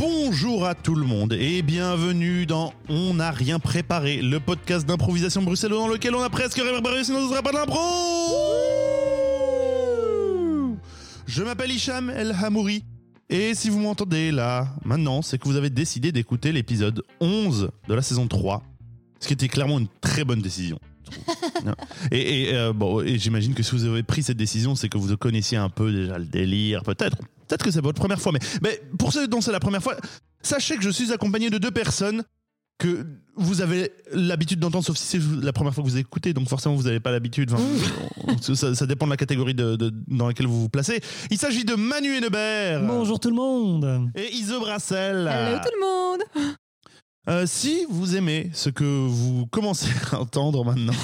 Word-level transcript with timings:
Bonjour 0.00 0.64
à 0.64 0.74
tout 0.74 0.94
le 0.94 1.04
monde 1.04 1.34
et 1.34 1.60
bienvenue 1.60 2.46
dans 2.46 2.72
On 2.88 3.12
n'a 3.12 3.30
rien 3.30 3.58
préparé, 3.58 4.22
le 4.22 4.40
podcast 4.40 4.86
d'improvisation 4.86 5.42
bruxellois 5.42 5.76
dans 5.76 5.88
lequel 5.88 6.14
on 6.14 6.22
a 6.22 6.30
presque 6.30 6.56
rien 6.56 6.72
préparé 6.72 7.04
sinon 7.04 7.20
ce 7.24 7.28
sera 7.28 7.42
pas 7.42 7.50
de 7.50 7.56
l'impro 7.56 7.78
Je 11.26 11.42
m'appelle 11.42 11.70
Hicham 11.70 12.08
El 12.08 12.32
Hamouri 12.32 12.82
et 13.28 13.54
si 13.54 13.68
vous 13.68 13.78
m'entendez 13.78 14.32
là, 14.32 14.74
maintenant, 14.86 15.20
c'est 15.20 15.36
que 15.36 15.46
vous 15.46 15.56
avez 15.56 15.68
décidé 15.68 16.12
d'écouter 16.12 16.50
l'épisode 16.50 17.02
11 17.20 17.68
de 17.86 17.94
la 17.94 18.00
saison 18.00 18.26
3, 18.26 18.62
ce 19.20 19.26
qui 19.26 19.34
était 19.34 19.48
clairement 19.48 19.78
une 19.78 19.88
très 20.00 20.24
bonne 20.24 20.40
décision. 20.40 20.78
et 22.10 22.48
et, 22.48 22.54
euh, 22.54 22.72
bon, 22.72 23.02
et 23.02 23.18
j'imagine 23.18 23.52
que 23.52 23.62
si 23.62 23.72
vous 23.72 23.84
avez 23.84 24.02
pris 24.02 24.22
cette 24.22 24.38
décision, 24.38 24.74
c'est 24.74 24.88
que 24.88 24.96
vous 24.96 25.14
connaissiez 25.18 25.58
un 25.58 25.68
peu 25.68 25.92
déjà 25.92 26.18
le 26.18 26.24
délire, 26.24 26.84
peut-être. 26.84 27.18
Peut-être 27.50 27.64
que 27.64 27.72
c'est 27.72 27.80
votre 27.82 27.98
première 27.98 28.20
fois, 28.20 28.30
mais, 28.30 28.38
mais 28.62 28.80
pour 28.96 29.12
ceux 29.12 29.26
dont 29.26 29.40
c'est 29.40 29.50
la 29.50 29.58
première 29.58 29.82
fois, 29.82 29.96
sachez 30.40 30.76
que 30.76 30.82
je 30.84 30.90
suis 30.90 31.12
accompagné 31.12 31.50
de 31.50 31.58
deux 31.58 31.72
personnes 31.72 32.22
que 32.78 33.04
vous 33.34 33.60
avez 33.60 33.90
l'habitude 34.12 34.60
d'entendre, 34.60 34.84
sauf 34.84 34.96
si 34.96 35.04
c'est 35.20 35.42
la 35.44 35.52
première 35.52 35.74
fois 35.74 35.82
que 35.82 35.88
vous 35.88 35.96
écoutez, 35.98 36.32
donc 36.32 36.48
forcément 36.48 36.76
vous 36.76 36.84
n'avez 36.84 37.00
pas 37.00 37.10
l'habitude. 37.10 37.50
Enfin, 37.52 38.36
ça, 38.54 38.74
ça 38.76 38.86
dépend 38.86 39.06
de 39.06 39.10
la 39.10 39.16
catégorie 39.16 39.54
de, 39.54 39.74
de- 39.74 39.92
dans 40.06 40.28
laquelle 40.28 40.46
vous 40.46 40.60
vous 40.60 40.68
placez. 40.68 41.00
Il 41.32 41.38
s'agit 41.38 41.64
de 41.64 41.74
Manu 41.74 42.14
Hennebert 42.16 42.82
Bonjour 42.86 43.18
tout 43.18 43.30
le 43.30 43.34
monde 43.36 44.08
et 44.14 44.32
Ise 44.32 44.52
Brassel. 44.52 45.26
Hello 45.28 45.58
tout 45.58 45.72
le 45.74 45.80
monde 45.80 46.20
Euh, 47.28 47.44
si 47.46 47.84
vous 47.90 48.16
aimez 48.16 48.50
ce 48.54 48.70
que 48.70 48.84
vous 48.84 49.46
commencez 49.46 49.90
à 50.12 50.20
entendre 50.20 50.64
maintenant, 50.64 50.94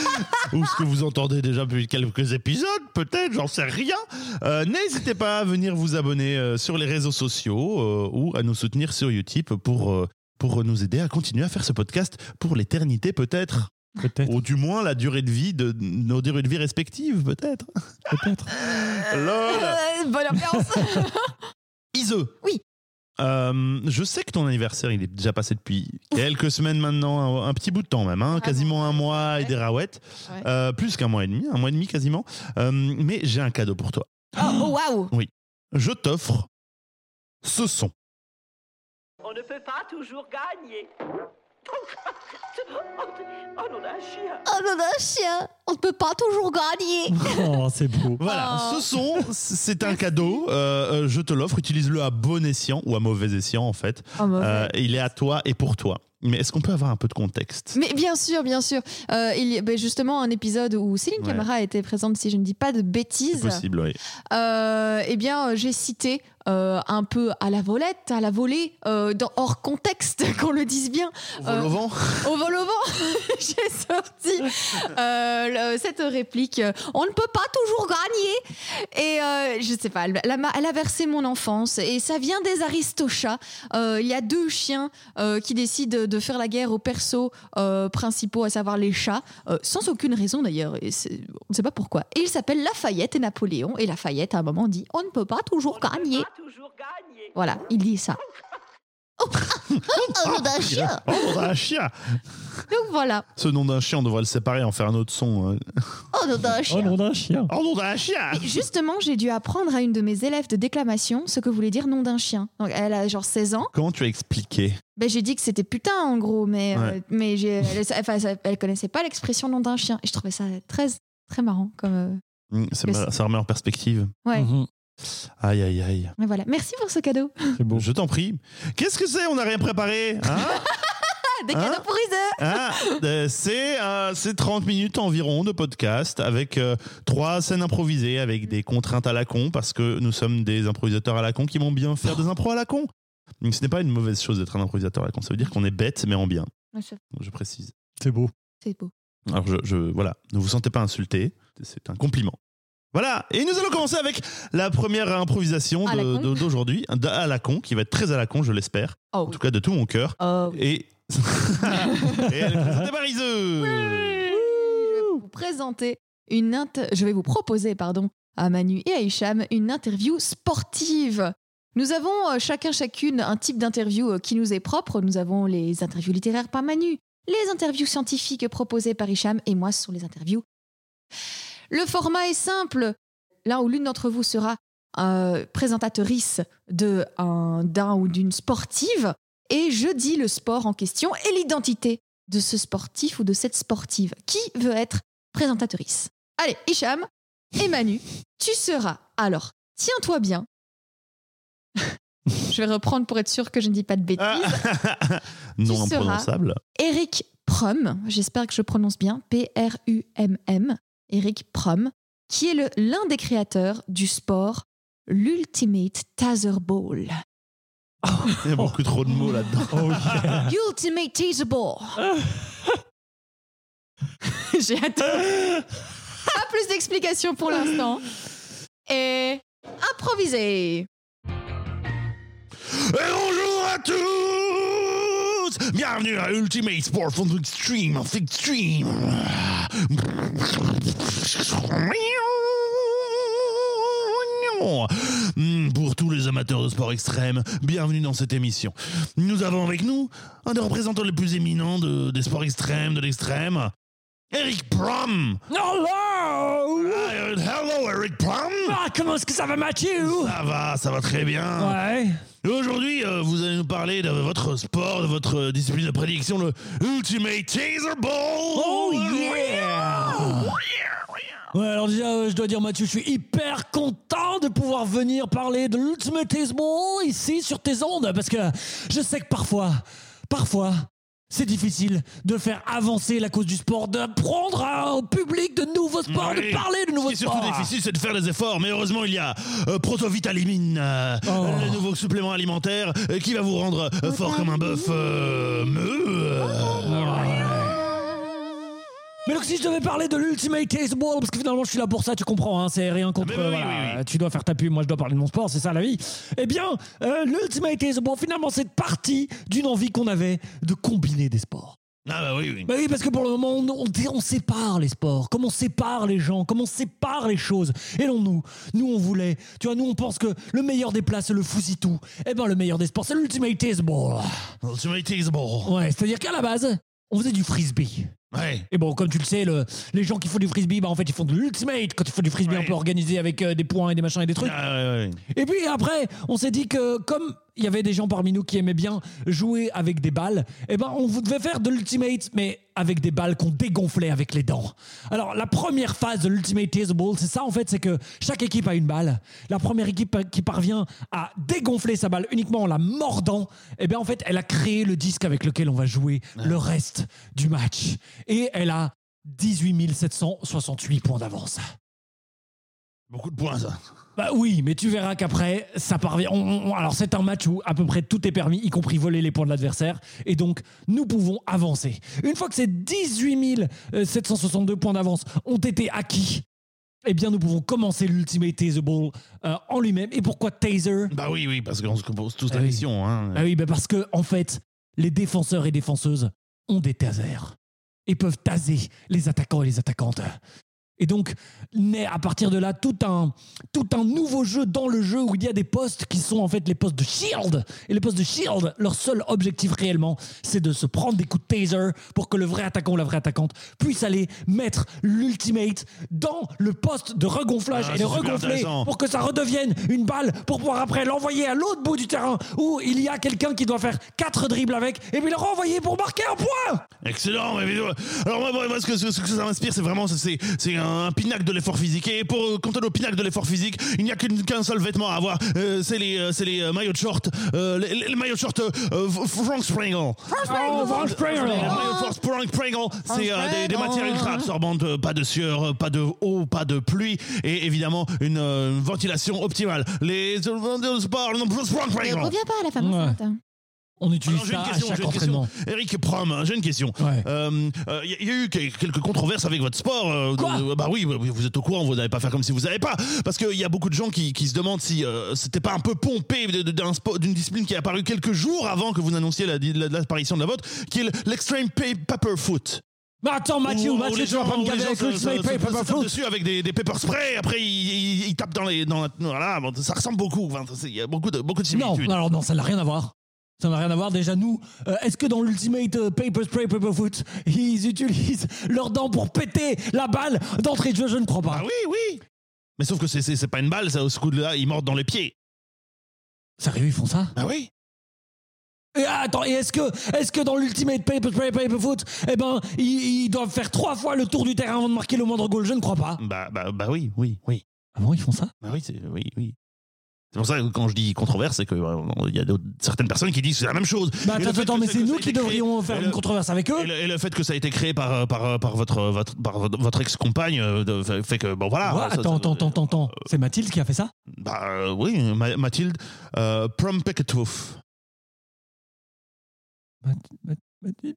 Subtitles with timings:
[0.52, 3.96] ou ce que vous entendez déjà depuis quelques épisodes, peut-être, j'en sais rien,
[4.44, 8.42] euh, n'hésitez pas à venir vous abonner euh, sur les réseaux sociaux euh, ou à
[8.42, 12.16] nous soutenir sur Utip pour, euh, pour nous aider à continuer à faire ce podcast
[12.38, 13.68] pour l'éternité, peut-être.
[14.00, 17.66] Peut-être, Ou du moins la durée de vie de nos durées de vie respectives, peut-être.
[18.10, 18.46] peut-être.
[19.14, 20.10] Lol.
[20.10, 20.66] Bonne ambiance
[21.94, 22.14] Ise.
[22.42, 22.58] Oui.
[23.22, 27.48] Euh, je sais que ton anniversaire, il est déjà passé depuis quelques semaines maintenant, un,
[27.48, 30.42] un petit bout de temps même, hein, Vraiment, quasiment un mois et des raouettes, Ouais.
[30.46, 32.24] Euh, plus qu'un mois et demi, un mois et demi quasiment.
[32.58, 34.06] Euh, mais j'ai un cadeau pour toi.
[34.36, 34.78] Oh, oh,
[35.10, 35.22] waouh
[35.72, 36.48] Je t'offre
[37.44, 37.90] ce son.
[39.24, 40.88] On ne peut pas toujours gagner.
[43.54, 44.32] Oh non, chien.
[44.46, 47.14] Oh non, un chien On ne peut pas toujours gagner
[47.48, 48.16] Oh, c'est beau.
[48.18, 48.74] Voilà, Oh.
[48.76, 50.46] ce son, c'est un cadeau.
[50.48, 51.58] Euh, euh, je te l'offre.
[51.58, 54.02] Utilise-le à bon escient ou à mauvais escient en fait.
[54.20, 54.44] Oh, mauvais.
[54.44, 55.98] Euh, il est à toi et pour toi.
[56.24, 57.76] Mais est-ce qu'on peut avoir un peu de contexte?
[57.76, 58.80] Mais bien sûr, bien sûr.
[59.10, 61.26] Euh, il y a ben, justement un épisode où Céline Ouais.
[61.26, 63.40] Camara était présente, si je ne dis pas de C'est bêtises.
[63.40, 63.92] possible, oui.
[64.32, 68.74] Euh, eh bien, euh, j'ai cité euh, un peu à la volette, à la volée,
[68.86, 71.10] euh, dans, hors contexte, qu'on le dise bien,
[71.40, 71.90] Au vol au vent
[72.30, 72.92] au vol au vent,
[73.38, 74.42] j'ai sorti
[74.98, 78.96] euh, le- cette réplique euh, On ne peut pas toujours gagner.
[78.96, 81.78] Et euh, je sais pas, elle, elle a, elle a versé mon enfance.
[81.78, 83.38] Et ça vient des Aristochats.
[83.74, 87.30] Euh, il y a deux chiens euh, qui décident de faire la guerre aux persos
[87.58, 90.74] euh, principaux, à savoir les chats, euh, sans aucune raison d'ailleurs.
[90.82, 92.02] On ne sait pas pourquoi.
[92.16, 93.76] Et ils s'appellent Lafayette et Napoléon.
[93.78, 96.24] Et Lafayette, à un moment, dit On ne peut pas toujours On ne gagner.
[96.36, 97.30] Toujours gagner.
[97.34, 98.16] Voilà, il dit ça.
[99.24, 99.28] Oh,
[100.28, 100.88] nom d'un chien.
[101.06, 101.88] Oh, nom d'un chien
[102.70, 103.24] Donc voilà.
[103.36, 105.50] Ce nom d'un chien, on devrait le séparer, en faire un autre son.
[105.52, 105.58] hein.
[106.20, 106.82] Oh, nom d'un Oh, chien.
[106.82, 107.46] nom d'un chien.
[107.52, 110.56] Oh, nom d'un chien Et justement, j'ai dû apprendre à une de mes élèves de
[110.56, 112.48] déclamation ce que voulait dire nom d'un chien.
[112.58, 113.66] Donc, elle a genre 16 ans.
[113.72, 114.74] Comment tu as expliqué?
[114.96, 118.34] Ben, j'ai dit que c'était putain, en gros, mais, euh, mais j'ai, elle, enfin, ça-
[118.42, 119.98] elle connaissait pas l'expression nom d'un chien.
[120.02, 120.88] Et je trouvais ça très,
[121.30, 121.70] très marrant.
[121.76, 122.20] Comme,
[122.52, 124.08] euh, me- Ça remet en perspective.
[124.26, 124.42] ouais.
[124.42, 124.66] Mhm,
[125.40, 126.10] Aïe, aïe, aïe.
[126.18, 126.44] Mais voilà.
[126.46, 127.32] Merci pour ce cadeau.
[127.56, 127.78] C'est beau.
[127.80, 128.34] Je t'en prie.
[128.76, 129.26] Qu'est-ce que c'est?
[129.26, 130.36] On n'a rien préparé hein?
[131.48, 131.60] Des Hein?
[131.60, 132.16] cadeaux pour Ise.
[132.38, 132.70] Hein?
[133.02, 138.46] Euh, C'est euh, c'est 30 minutes environ de podcast avec euh, trois scènes improvisées avec
[138.48, 141.58] des contraintes à la con parce que nous sommes des improvisateurs à la con qui
[141.58, 142.86] vont bien faire des impros à la con.
[143.40, 145.20] Donc ce n'est pas une mauvaise chose d'être un improvisateur à la con.
[145.20, 146.44] Ça veut dire qu'on est bête mais en bien.
[147.20, 147.72] Je précise.
[148.00, 148.30] C'est beau.
[148.62, 148.90] C'est beau.
[149.32, 152.38] Alors je, je- voilà, ne vous sentez pas insulté, c'est un compliment.
[152.94, 154.20] Voilà, et nous allons commencer avec
[154.52, 156.20] la première improvisation À la de- con.
[156.22, 158.96] de- d'aujourd'hui, d- à la con, qui va être très à la con, je l'espère,
[159.14, 160.14] Oh en tout cas de tout mon cœur.
[160.20, 160.50] Oh.
[160.58, 160.88] Et,
[162.32, 163.18] et elle est présentée par Ise.
[163.18, 165.96] Je vais vous présenter
[166.30, 171.32] une inter- je vais vous proposer pardon à Manu et à Hicham une interview sportive.
[171.74, 175.00] Nous avons euh, chacun chacune un type d'interview euh, qui nous est propre.
[175.00, 176.98] Nous avons les interviews littéraires par Manu,
[177.28, 180.42] les interviews scientifiques proposées par Hicham et moi ce sont les interviews.
[181.72, 182.94] Le format est simple.
[183.44, 184.56] Là où l'une d'entre vous sera
[184.98, 186.40] euh, présentatrice
[187.18, 189.14] un- d'un ou d'une sportive
[189.50, 191.98] et je dis le sport en question et l'identité
[192.28, 195.00] de ce sportif ou de cette sportive qui veut être
[195.32, 196.10] présentatrice?
[196.36, 197.04] Allez, Hicham
[197.60, 198.00] et Manu,
[198.38, 198.98] tu seras.
[199.16, 200.44] Alors, tiens-toi bien.
[202.26, 204.26] je vais reprendre pour être sûr que je ne dis pas de bêtises.
[205.58, 206.54] Non imprononçable.
[206.78, 210.76] Eric Prum, j'espère que je prononce bien, P-R-U-M-M,
[211.12, 211.90] Eric Prum,
[212.28, 214.64] qui est le- l'un des créateurs du sport,
[215.06, 217.08] l'Ultimate Taser Ball.
[218.44, 219.60] Il y a beaucoup trop de mots là-dedans.
[219.74, 219.90] Oh,
[220.24, 220.48] yeah.
[220.68, 221.76] Ultimate Taser Ball.
[224.58, 224.96] J'ai hâte.
[224.98, 228.00] Pas plus d'explications pour l'instant.
[228.90, 229.38] Et
[229.92, 230.86] improviser.
[231.28, 231.30] Et
[232.90, 233.92] bonjour à tous
[235.74, 237.12] Bienvenue à Ultimate Sport
[237.96, 238.84] of Extreme
[244.60, 244.86] l'émission.
[245.36, 248.72] Hmm, Pour tous les amateurs de sport extrême, bienvenue dans cette émission.
[249.16, 250.08] Nous avons avec nous
[250.46, 253.70] un des représentants les plus éminents de- des sports extrêmes, de l'extrême,
[254.32, 255.38] Eric Prom.
[255.50, 255.86] Euh, hello
[258.02, 258.14] Eric.
[258.68, 260.08] Ah, comment est-ce que ça va, Mathieu?
[260.26, 261.44] Ça va, ça va très bien.
[261.70, 262.06] Ouais.
[262.50, 266.52] Aujourd'hui, euh, vous allez nous parler de votre sport, de votre discipline de prédiction, le
[266.80, 268.12] Ultimate Taser Ball.
[268.12, 270.12] Oh yeah
[271.54, 275.28] Ouais, alors déjà, euh, je dois dire, Mathieu, je suis hyper content de pouvoir venir
[275.28, 278.38] parler de l'Ultimate Baseball ici sur tes ondes, parce que
[278.90, 279.70] je sais que parfois,
[280.28, 280.72] parfois,
[281.34, 285.64] c'est difficile de faire avancer la cause du sport, de prendre à- au public de
[285.74, 286.48] nouveaux sports, Oui.
[286.48, 287.42] de parler de nouveaux Ce qui est sports.
[287.42, 288.60] surtout difficile, c'est de faire des efforts.
[288.60, 289.34] Mais heureusement, il y a
[289.68, 291.46] euh, Protovitalimine, euh, Oh.
[291.64, 294.86] le nouveau supplément alimentaire euh, qui va vous rendre euh, fort comme un bœuf.
[299.28, 301.78] Mais donc si je devais parler de l'Ultimate Taste Ball, parce que finalement je suis
[301.78, 303.32] là pour ça, tu comprends, hein, c'est rien contre...
[303.34, 304.04] Ah, mais oui, voilà, oui, oui.
[304.04, 305.80] Tu dois faire ta pub, moi je dois parler de mon sport, c'est ça la
[305.80, 305.96] vie.
[306.36, 311.28] Eh bien, euh, l'Ultimate Taste Ball, finalement c'est partie d'une envie qu'on avait de combiner
[311.28, 311.76] des sports.
[312.08, 312.64] Ah bah oui, oui.
[312.64, 315.50] Bah oui, parce que pour le moment, on, on, on sépare les sports, comme on
[315.50, 317.72] sépare les gens, comme on sépare les choses.
[318.00, 318.42] Et non, nous,
[318.74, 321.44] nous on voulait, tu vois, nous on pense que le meilleur des plats c'est le
[321.44, 322.00] fousitou.
[322.26, 324.20] Eh ben le meilleur des sports c'est l'Ultimate Taste Ball.
[324.64, 325.72] Ultimate Taser Ball.
[325.72, 326.76] Ouais, c'est-à-dire qu'à la base,
[327.12, 328.08] on faisait du frisbee.
[328.34, 328.64] Ouais.
[328.72, 330.94] Et bon, comme tu le sais, le- les gens qui font du frisbee, bah en
[330.94, 332.62] fait, ils font de l'ultimate quand ils font du frisbee Ouais.
[332.62, 334.50] un peu organisé avec euh, des points et des machins et des trucs.
[334.54, 335.10] Ah, ouais.
[335.36, 338.42] Et puis après, on s'est dit que comme il y avait des gens parmi nous
[338.44, 342.58] qui aimaient bien jouer avec des balles, eh ben on devait faire de l'ultimate, mais
[342.74, 344.72] avec des balles qu'on dégonflait avec les dents.
[345.10, 348.42] Alors la première phase de l'ultimate Taser Ball, c'est ça en fait, c'est que chaque
[348.42, 349.20] équipe a une balle.
[349.50, 353.98] La première équipe qui parvient à dégonfler sa balle uniquement en la mordant, eh bien
[353.98, 357.06] en fait, elle a créé le disque avec lequel on va jouer le reste
[357.36, 357.96] du match.
[358.26, 361.58] Et elle a 18 768 points d'avance.
[363.10, 363.78] Beaucoup de points, ça.
[364.16, 366.30] Bah oui, mais tu verras qu'après, ça parvient.
[366.32, 368.96] on- on- alors, c'est un match où à peu près tout est permis, y compris
[368.96, 370.00] voler les points de l'adversaire.
[370.24, 371.98] Et donc, nous pouvons avancer.
[372.24, 373.66] Une fois que ces 18
[374.04, 376.42] 762 points d'avance ont été acquis,
[377.06, 379.10] eh bien, nous pouvons commencer l'Ultimate Taser Ball
[379.44, 380.08] euh, en lui-même.
[380.12, 381.08] Et pourquoi Taser?
[381.12, 382.68] Bah oui, oui, parce qu'on se compose tous Ah la oui.
[382.68, 383.06] mission.
[383.06, 383.34] Hein.
[383.36, 384.60] Ah oui, bah parce que, en fait,
[384.96, 386.30] les défenseurs et défenseuses
[386.68, 387.56] ont des tasers
[388.06, 390.20] et peuvent taser les attaquants et les attaquantes.
[391.02, 391.34] Et donc,
[391.74, 393.32] naît à partir de là tout un,
[393.72, 396.38] tout un nouveau jeu dans le jeu où il y a des postes qui sont
[396.38, 397.64] en fait les postes de shield.
[397.88, 401.42] Et les postes de shield, leur seul objectif réellement, c'est de se prendre des coups
[401.48, 403.50] de taser pour que le vrai attaquant ou la vraie attaquante
[403.80, 409.08] puisse aller mettre l'ultimate dans le poste de regonflage Ah, et super regonfler pour que
[409.08, 413.00] ça redevienne une balle pour pouvoir après l'envoyer à l'autre bout du terrain où il
[413.00, 416.22] y a quelqu'un qui doit faire quatre dribbles avec et puis le renvoyer pour marquer
[416.30, 416.80] un point.
[417.04, 417.56] Excellent.
[418.24, 421.52] Alors moi, ce, que, ce que ça m'inspire, c'est vraiment c'est, c'est un pinacle de
[421.52, 422.08] l'effort physique.
[422.08, 424.62] Et pour quand on est au pinacle de l'effort physique, il n'y a qu'une- qu'un
[424.62, 425.38] seul vêtement à avoir.
[425.56, 428.38] Euh, c'est les, euh, c'est les euh, maillots de short, euh, les, les maillots de
[428.38, 429.96] short euh, euh, Frank Springle.
[429.96, 430.14] Oh,
[430.86, 431.40] Frank Springer.
[431.40, 435.14] Les maillots de short Frank Springle, c'est euh, des, des matières ultra absorbantes, euh, pas
[435.14, 439.42] de sueur, euh, pas de eau, pas de pluie, et évidemment une, euh, une ventilation
[439.42, 439.84] optimale.
[440.00, 442.20] Les euh, Frank Ne Springle.
[442.20, 442.98] reviens pas à la femme Ouais.
[442.98, 443.22] enceinte.
[444.04, 445.34] On utilise Alors, j'ai une ça à question, chaque j'ai une question.
[445.42, 445.72] entraînement.
[445.72, 446.92] Eric Prom, j'ai une question.
[447.00, 447.22] Ouais.
[447.26, 450.10] Euh, euh, Il y, a- il y a eu que- quelques controverses avec votre sport.
[450.10, 452.42] euh, Quoi de- bah oui, oui, vous êtes au courant, vous n'allez pas faire comme
[452.42, 452.96] si vous n'avez pas.
[453.24, 455.72] Parce qu'il y a beaucoup de gens qui, qui se demandent si euh, c'était pas
[455.74, 458.92] un peu pompé de- de- d'un sport- d'une discipline qui est apparue quelques jours avant
[458.92, 462.80] que vous n'annonciez la- la- l'apparition de la vôtre, qui est le- l'extreme paper foot.
[463.24, 464.80] Mais attends Mathieu, Où- où Mathieu, les tu vas gens- pas me où les gaver
[464.80, 466.02] gens avec se- l'Ultimate se- se- Paper se tapent Fruit.
[466.02, 467.64] dessus avec des, des pepper spray, après ils,
[468.22, 468.84] ils- ils tapent dans les.
[468.84, 470.46] Dans la- voilà, bon, ça ressemble beaucoup.
[470.50, 472.10] Enfin, c'est- Il y a beaucoup de, beaucoup de Non, similitudes.
[472.10, 473.12] alors non, ça n'a rien à voir.
[473.62, 474.10] Ça n'a rien à voir.
[474.10, 478.90] Déjà, nous, euh, est-ce que dans l'Ultimate euh, Paper Spray Paper Foot, ils utilisent leurs
[478.90, 481.06] dents pour péter la balle d'entrée de jeu?
[481.06, 481.58] Je ne crois pas.
[481.60, 481.70] Ah oui,
[482.12, 482.20] oui.
[482.80, 484.84] Mais sauf que c'est- c'est c'est pas une balle, ça, au ce coup-là, ils mordent
[484.84, 485.36] dans les pieds.
[486.60, 487.28] Sérieux, ils font ça?
[487.36, 487.68] Ah oui
[488.98, 492.60] Et attends, et est-ce que, est que dans l'Ultimate Paper Spray Paper Foot, eh ben,
[492.78, 495.48] ils, ils doivent faire trois fois le tour du terrain avant de marquer le moindre
[495.48, 495.64] goal?
[495.64, 496.18] Je ne crois pas.
[496.20, 497.64] Bah, bah, bah oui, oui, oui.
[497.94, 498.48] Ah bon, ils font ça?
[498.60, 499.54] Bah oui, c'est oui, oui.
[500.32, 502.44] C'est pour ça que quand je dis controverse, c'est qu'il y a
[502.80, 504.10] certaines personnes qui disent que c'est la même chose.
[504.26, 506.94] Bah attends, attends, mais c'est nous qui devrions faire une controverse avec eux Et le,
[506.94, 510.00] et le fait que ça a été créé par, par, par votre, votre, par votre
[510.00, 511.94] ex-compagne euh, fait- que, bon voilà.
[511.94, 513.10] Ouais, attends, ça- attends, attends, attends.
[513.26, 515.98] C'est Mathilde qui a fait ça Bah euh, oui, Ma- Mathilde
[516.38, 517.02] euh, Prom.
[520.82, 521.16] Mathilde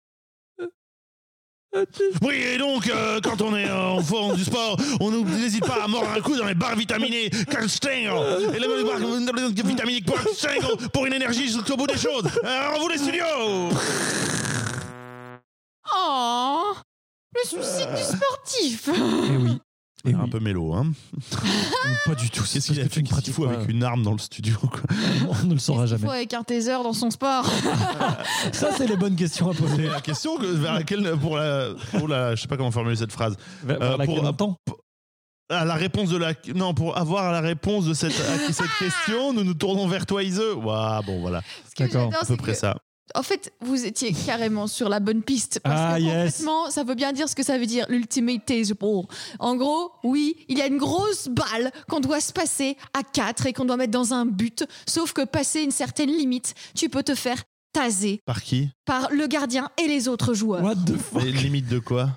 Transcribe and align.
Oui, 2.21 2.35
et 2.35 2.57
donc, 2.57 2.87
euh, 2.87 3.19
quand 3.21 3.41
on 3.41 3.55
est 3.55 3.69
euh, 3.69 3.89
en 3.89 4.01
forme 4.01 4.35
du 4.35 4.43
sport, 4.43 4.77
on 4.99 5.11
n'hésite 5.11 5.65
pas 5.65 5.83
à 5.83 5.87
mordre 5.87 6.09
un 6.15 6.21
coup 6.21 6.35
dans 6.35 6.45
les 6.45 6.53
barres 6.53 6.75
vitaminées 6.75 7.29
Carl 7.49 7.69
Stengel. 7.69 8.11
Et 8.55 8.59
les 8.59 8.67
barres 8.83 8.99
vitaminées 9.63 10.03
pour 10.93 11.05
une 11.05 11.13
énergie 11.13 11.47
jusqu'au 11.47 11.75
bout 11.75 11.87
des 11.87 11.97
choses. 11.97 12.23
Alors, 12.43 12.79
vous 12.79 12.87
les 12.87 12.97
studios 12.97 13.69
Oh 15.93 16.73
Le 17.33 17.47
suicide 17.47 17.89
du 17.95 18.03
sportif 18.03 18.89
Eh 18.89 19.37
oui. 19.37 19.59
Et 20.05 20.13
un 20.13 20.23
oui. 20.25 20.29
peu 20.29 20.39
mélo, 20.39 20.73
hein. 20.73 20.91
Pas 22.05 22.15
du 22.15 22.29
tout. 22.29 22.43
c'est 22.45 22.55
Qu'est-ce 22.59 22.67
qu'il 22.73 22.81
a 22.81 22.89
fait 22.89 23.01
qu'il 23.03 23.33
pas. 23.33 23.49
avec 23.53 23.69
une 23.69 23.83
arme 23.83 24.03
dans 24.03 24.11
le 24.13 24.17
studio 24.19 24.55
quoi 24.59 24.81
On 25.43 25.45
ne 25.47 25.53
le 25.53 25.59
saura 25.59 25.85
jamais. 25.85 26.05
faut 26.05 26.11
avec 26.11 26.33
un 26.33 26.43
taser 26.43 26.71
dans 26.83 26.93
son 26.93 27.09
sport 27.11 27.45
Ça, 28.51 28.69
c'est 28.77 28.87
les 28.87 28.97
bonnes 28.97 29.15
questions 29.15 29.49
à 29.49 29.53
poser. 29.53 29.87
La 29.87 30.01
question 30.01 30.37
que- 30.37 30.45
vers 30.45 30.73
laquelle, 30.73 31.15
pour 31.19 31.37
la, 31.37 31.69
pour 31.97 32.07
la, 32.07 32.35
je 32.35 32.41
sais 32.41 32.47
pas 32.47 32.57
comment 32.57 32.71
formuler 32.71 32.95
cette 32.95 33.11
phrase. 33.11 33.35
Vers 33.63 33.81
Euh, 33.81 33.97
laquelle 33.97 34.15
pour- 34.15 34.23
on 34.25 34.33
tend. 34.33 34.57
À 35.49 35.63
la 35.63 35.75
réponse 35.75 36.09
de 36.09 36.17
la, 36.17 36.33
non, 36.55 36.73
pour 36.73 36.97
avoir 36.97 37.31
la 37.31 37.39
réponse 37.39 37.85
de 37.85 37.93
cette, 37.93 38.19
à 38.19 38.51
cette 38.51 38.65
question, 38.79 39.31
nous 39.31 39.43
nous 39.43 39.53
tournons 39.53 39.87
vers 39.87 40.07
toi, 40.07 40.23
Ise. 40.23 40.41
Waouh, 40.55 41.03
bon 41.03 41.21
voilà, 41.21 41.41
Ce 41.69 41.75
que 41.75 41.83
D'accord, 41.83 42.11
à 42.19 42.25
peu 42.25 42.35
près 42.35 42.53
que, 42.53 42.57
ça. 42.57 42.75
En 43.13 43.21
fait, 43.23 43.53
vous 43.61 43.85
étiez 43.85 44.13
carrément 44.25 44.67
sur 44.67 44.89
la 44.89 44.99
bonne 44.99 45.21
piste. 45.21 45.59
Parce 45.63 45.79
Ah, 45.79 45.95
que 45.97 46.01
yes. 46.03 46.15
concrètement, 46.37 46.69
ça 46.71 46.83
veut 46.83 46.95
bien 46.95 47.13
dire 47.13 47.29
ce 47.29 47.35
que 47.35 47.43
ça 47.43 47.57
veut 47.57 47.65
dire, 47.67 47.85
l'ultimate 47.89 48.45
taser 48.45 48.73
ball. 48.73 49.03
En 49.39 49.55
gros, 49.55 49.91
oui, 50.03 50.35
il 50.49 50.57
y 50.57 50.61
a 50.61 50.67
une 50.67 50.77
grosse 50.77 51.27
balle 51.27 51.71
qu'on 51.87 51.99
doit 51.99 52.19
se 52.21 52.33
passer 52.33 52.77
à 52.93 53.03
4 53.03 53.45
et 53.45 53.53
qu'on 53.53 53.65
doit 53.65 53.77
mettre 53.77 53.91
dans 53.91 54.13
un 54.13 54.25
but. 54.25 54.65
Sauf 54.87 55.13
que 55.13 55.23
passer 55.23 55.61
une 55.61 55.71
certaine 55.71 56.09
limite, 56.09 56.55
tu 56.75 56.89
peux 56.89 57.03
te 57.03 57.13
faire 57.15 57.41
taser 57.73 58.21
Par 58.25 58.41
qui? 58.41 58.69
par 58.85 59.09
le 59.11 59.27
gardien 59.27 59.69
et 59.83 59.87
les 59.87 60.07
autres 60.07 60.33
joueurs. 60.33 60.63
What 60.63 60.75
the 60.87 60.97
fuck? 60.97 61.21
Les 61.23 61.31
limites 61.31 61.67
de 61.67 61.79
quoi? 61.79 62.09